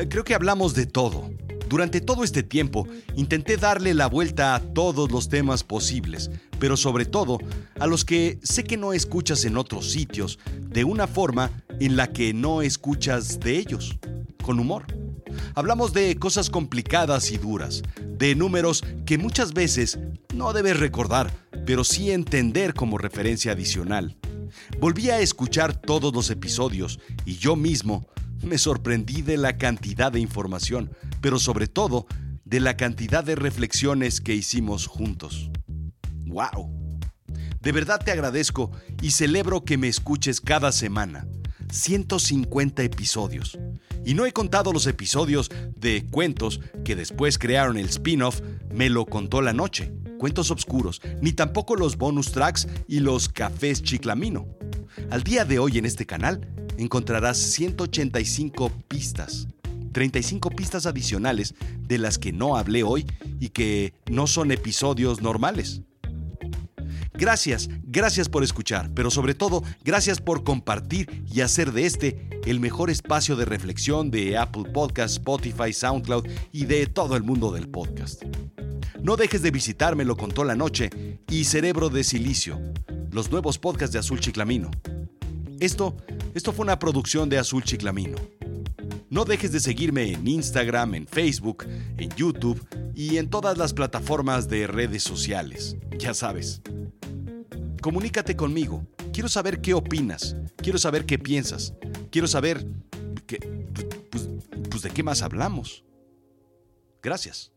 creo 0.09 0.25
que 0.25 0.35
hablamos 0.35 0.73
de 0.73 0.87
todo. 0.87 1.31
Durante 1.69 2.01
todo 2.01 2.25
este 2.25 2.43
tiempo 2.43 2.85
intenté 3.15 3.55
darle 3.55 3.93
la 3.93 4.07
vuelta 4.07 4.55
a 4.55 4.59
todos 4.59 5.09
los 5.09 5.29
temas 5.29 5.63
posibles, 5.63 6.31
pero 6.59 6.75
sobre 6.75 7.05
todo 7.05 7.37
a 7.79 7.87
los 7.87 8.03
que 8.03 8.39
sé 8.43 8.65
que 8.65 8.75
no 8.75 8.91
escuchas 8.91 9.45
en 9.45 9.55
otros 9.55 9.89
sitios, 9.89 10.37
de 10.59 10.83
una 10.83 11.07
forma 11.07 11.49
en 11.79 11.95
la 11.95 12.07
que 12.07 12.33
no 12.33 12.61
escuchas 12.61 13.39
de 13.39 13.57
ellos, 13.57 13.97
con 14.43 14.59
humor. 14.59 14.85
Hablamos 15.55 15.93
de 15.93 16.15
cosas 16.17 16.49
complicadas 16.49 17.31
y 17.31 17.37
duras, 17.37 17.83
de 18.17 18.35
números 18.35 18.83
que 19.05 19.17
muchas 19.17 19.53
veces 19.53 19.99
no 20.33 20.53
debes 20.53 20.79
recordar, 20.79 21.31
pero 21.65 21.83
sí 21.83 22.11
entender 22.11 22.73
como 22.73 22.97
referencia 22.97 23.51
adicional. 23.51 24.17
Volví 24.79 25.09
a 25.09 25.19
escuchar 25.19 25.75
todos 25.79 26.13
los 26.13 26.29
episodios 26.29 26.99
y 27.25 27.37
yo 27.37 27.55
mismo 27.55 28.07
me 28.41 28.57
sorprendí 28.57 29.21
de 29.21 29.37
la 29.37 29.57
cantidad 29.57 30.11
de 30.11 30.19
información, 30.19 30.91
pero 31.21 31.39
sobre 31.39 31.67
todo 31.67 32.07
de 32.45 32.59
la 32.59 32.77
cantidad 32.77 33.23
de 33.23 33.35
reflexiones 33.35 34.21
que 34.21 34.33
hicimos 34.33 34.87
juntos. 34.87 35.51
¡Wow! 36.25 36.71
De 37.61 37.71
verdad 37.71 38.01
te 38.03 38.11
agradezco 38.11 38.71
y 39.01 39.11
celebro 39.11 39.65
que 39.65 39.77
me 39.77 39.87
escuches 39.87 40.39
cada 40.39 40.71
semana. 40.71 41.27
150 41.71 42.83
episodios. 42.83 43.57
Y 44.05 44.13
no 44.13 44.25
he 44.25 44.31
contado 44.31 44.71
los 44.73 44.87
episodios 44.87 45.49
de 45.75 46.05
cuentos 46.09 46.61
que 46.83 46.95
después 46.95 47.37
crearon 47.37 47.77
el 47.77 47.89
spin-off 47.89 48.41
Me 48.73 48.89
lo 48.89 49.05
contó 49.05 49.41
la 49.41 49.53
noche 49.53 49.91
cuentos 50.19 50.51
oscuros, 50.51 51.01
ni 51.21 51.31
tampoco 51.31 51.75
los 51.75 51.97
bonus 51.97 52.31
tracks 52.31 52.67
y 52.87 52.99
los 52.99 53.29
cafés 53.29 53.81
chiclamino. 53.81 54.45
Al 55.09 55.23
día 55.23 55.45
de 55.45 55.57
hoy 55.57 55.79
en 55.79 55.85
este 55.85 56.05
canal 56.05 56.47
encontrarás 56.77 57.37
185 57.37 58.69
pistas, 58.87 59.47
35 59.93 60.51
pistas 60.51 60.85
adicionales 60.85 61.55
de 61.87 61.97
las 61.97 62.19
que 62.19 62.31
no 62.31 62.57
hablé 62.57 62.83
hoy 62.83 63.07
y 63.39 63.49
que 63.49 63.93
no 64.11 64.27
son 64.27 64.51
episodios 64.51 65.21
normales. 65.21 65.81
Gracias, 67.19 67.69
gracias 67.83 68.29
por 68.29 68.45
escuchar, 68.45 68.91
pero 68.95 69.11
sobre 69.11 69.33
todo, 69.33 69.61
gracias 69.83 70.21
por 70.21 70.45
compartir 70.45 71.25
y 71.29 71.41
hacer 71.41 71.73
de 71.73 71.85
este 71.85 72.29
el 72.45 72.61
mejor 72.61 72.89
espacio 72.89 73.35
de 73.35 73.43
reflexión 73.43 74.09
de 74.09 74.37
Apple 74.37 74.63
Podcast, 74.73 75.17
Spotify, 75.17 75.73
SoundCloud 75.73 76.25
y 76.53 76.63
de 76.63 76.87
todo 76.87 77.17
el 77.17 77.23
mundo 77.23 77.51
del 77.51 77.67
podcast. 77.67 78.23
No 79.03 79.17
dejes 79.17 79.41
de 79.41 79.51
visitarme, 79.51 80.05
lo 80.05 80.15
contó 80.15 80.45
la 80.45 80.55
noche 80.55 80.89
y 81.29 81.43
Cerebro 81.43 81.89
de 81.89 82.05
Silicio, 82.05 82.57
los 83.11 83.29
nuevos 83.29 83.59
podcasts 83.59 83.91
de 83.91 83.99
Azul 83.99 84.21
Chiclamino. 84.21 84.71
Esto, 85.59 85.97
esto 86.35 86.53
fue 86.53 86.63
una 86.63 86.79
producción 86.79 87.27
de 87.27 87.37
Azul 87.37 87.65
Chiclamino. 87.65 88.15
No 89.09 89.25
dejes 89.25 89.51
de 89.51 89.59
seguirme 89.59 90.13
en 90.13 90.25
Instagram, 90.25 90.95
en 90.95 91.05
Facebook, 91.05 91.65
en 91.97 92.09
YouTube 92.15 92.65
y 92.95 93.17
en 93.17 93.29
todas 93.29 93.57
las 93.57 93.73
plataformas 93.73 94.47
de 94.47 94.67
redes 94.67 95.03
sociales. 95.03 95.75
Ya 95.97 96.13
sabes. 96.13 96.61
Comunícate 97.81 98.35
conmigo. 98.35 98.85
Quiero 99.13 99.29
saber 99.29 99.61
qué 99.61 99.73
opinas. 99.73 100.35
Quiero 100.57 100.77
saber 100.77 101.05
qué 101.05 101.17
piensas. 101.17 101.73
Quiero 102.11 102.27
saber 102.27 102.65
que, 103.25 103.37
pues, 104.11 104.29
pues 104.69 104.83
de 104.83 104.89
qué 104.89 105.03
más 105.03 105.21
hablamos. 105.21 105.85
Gracias. 107.01 107.51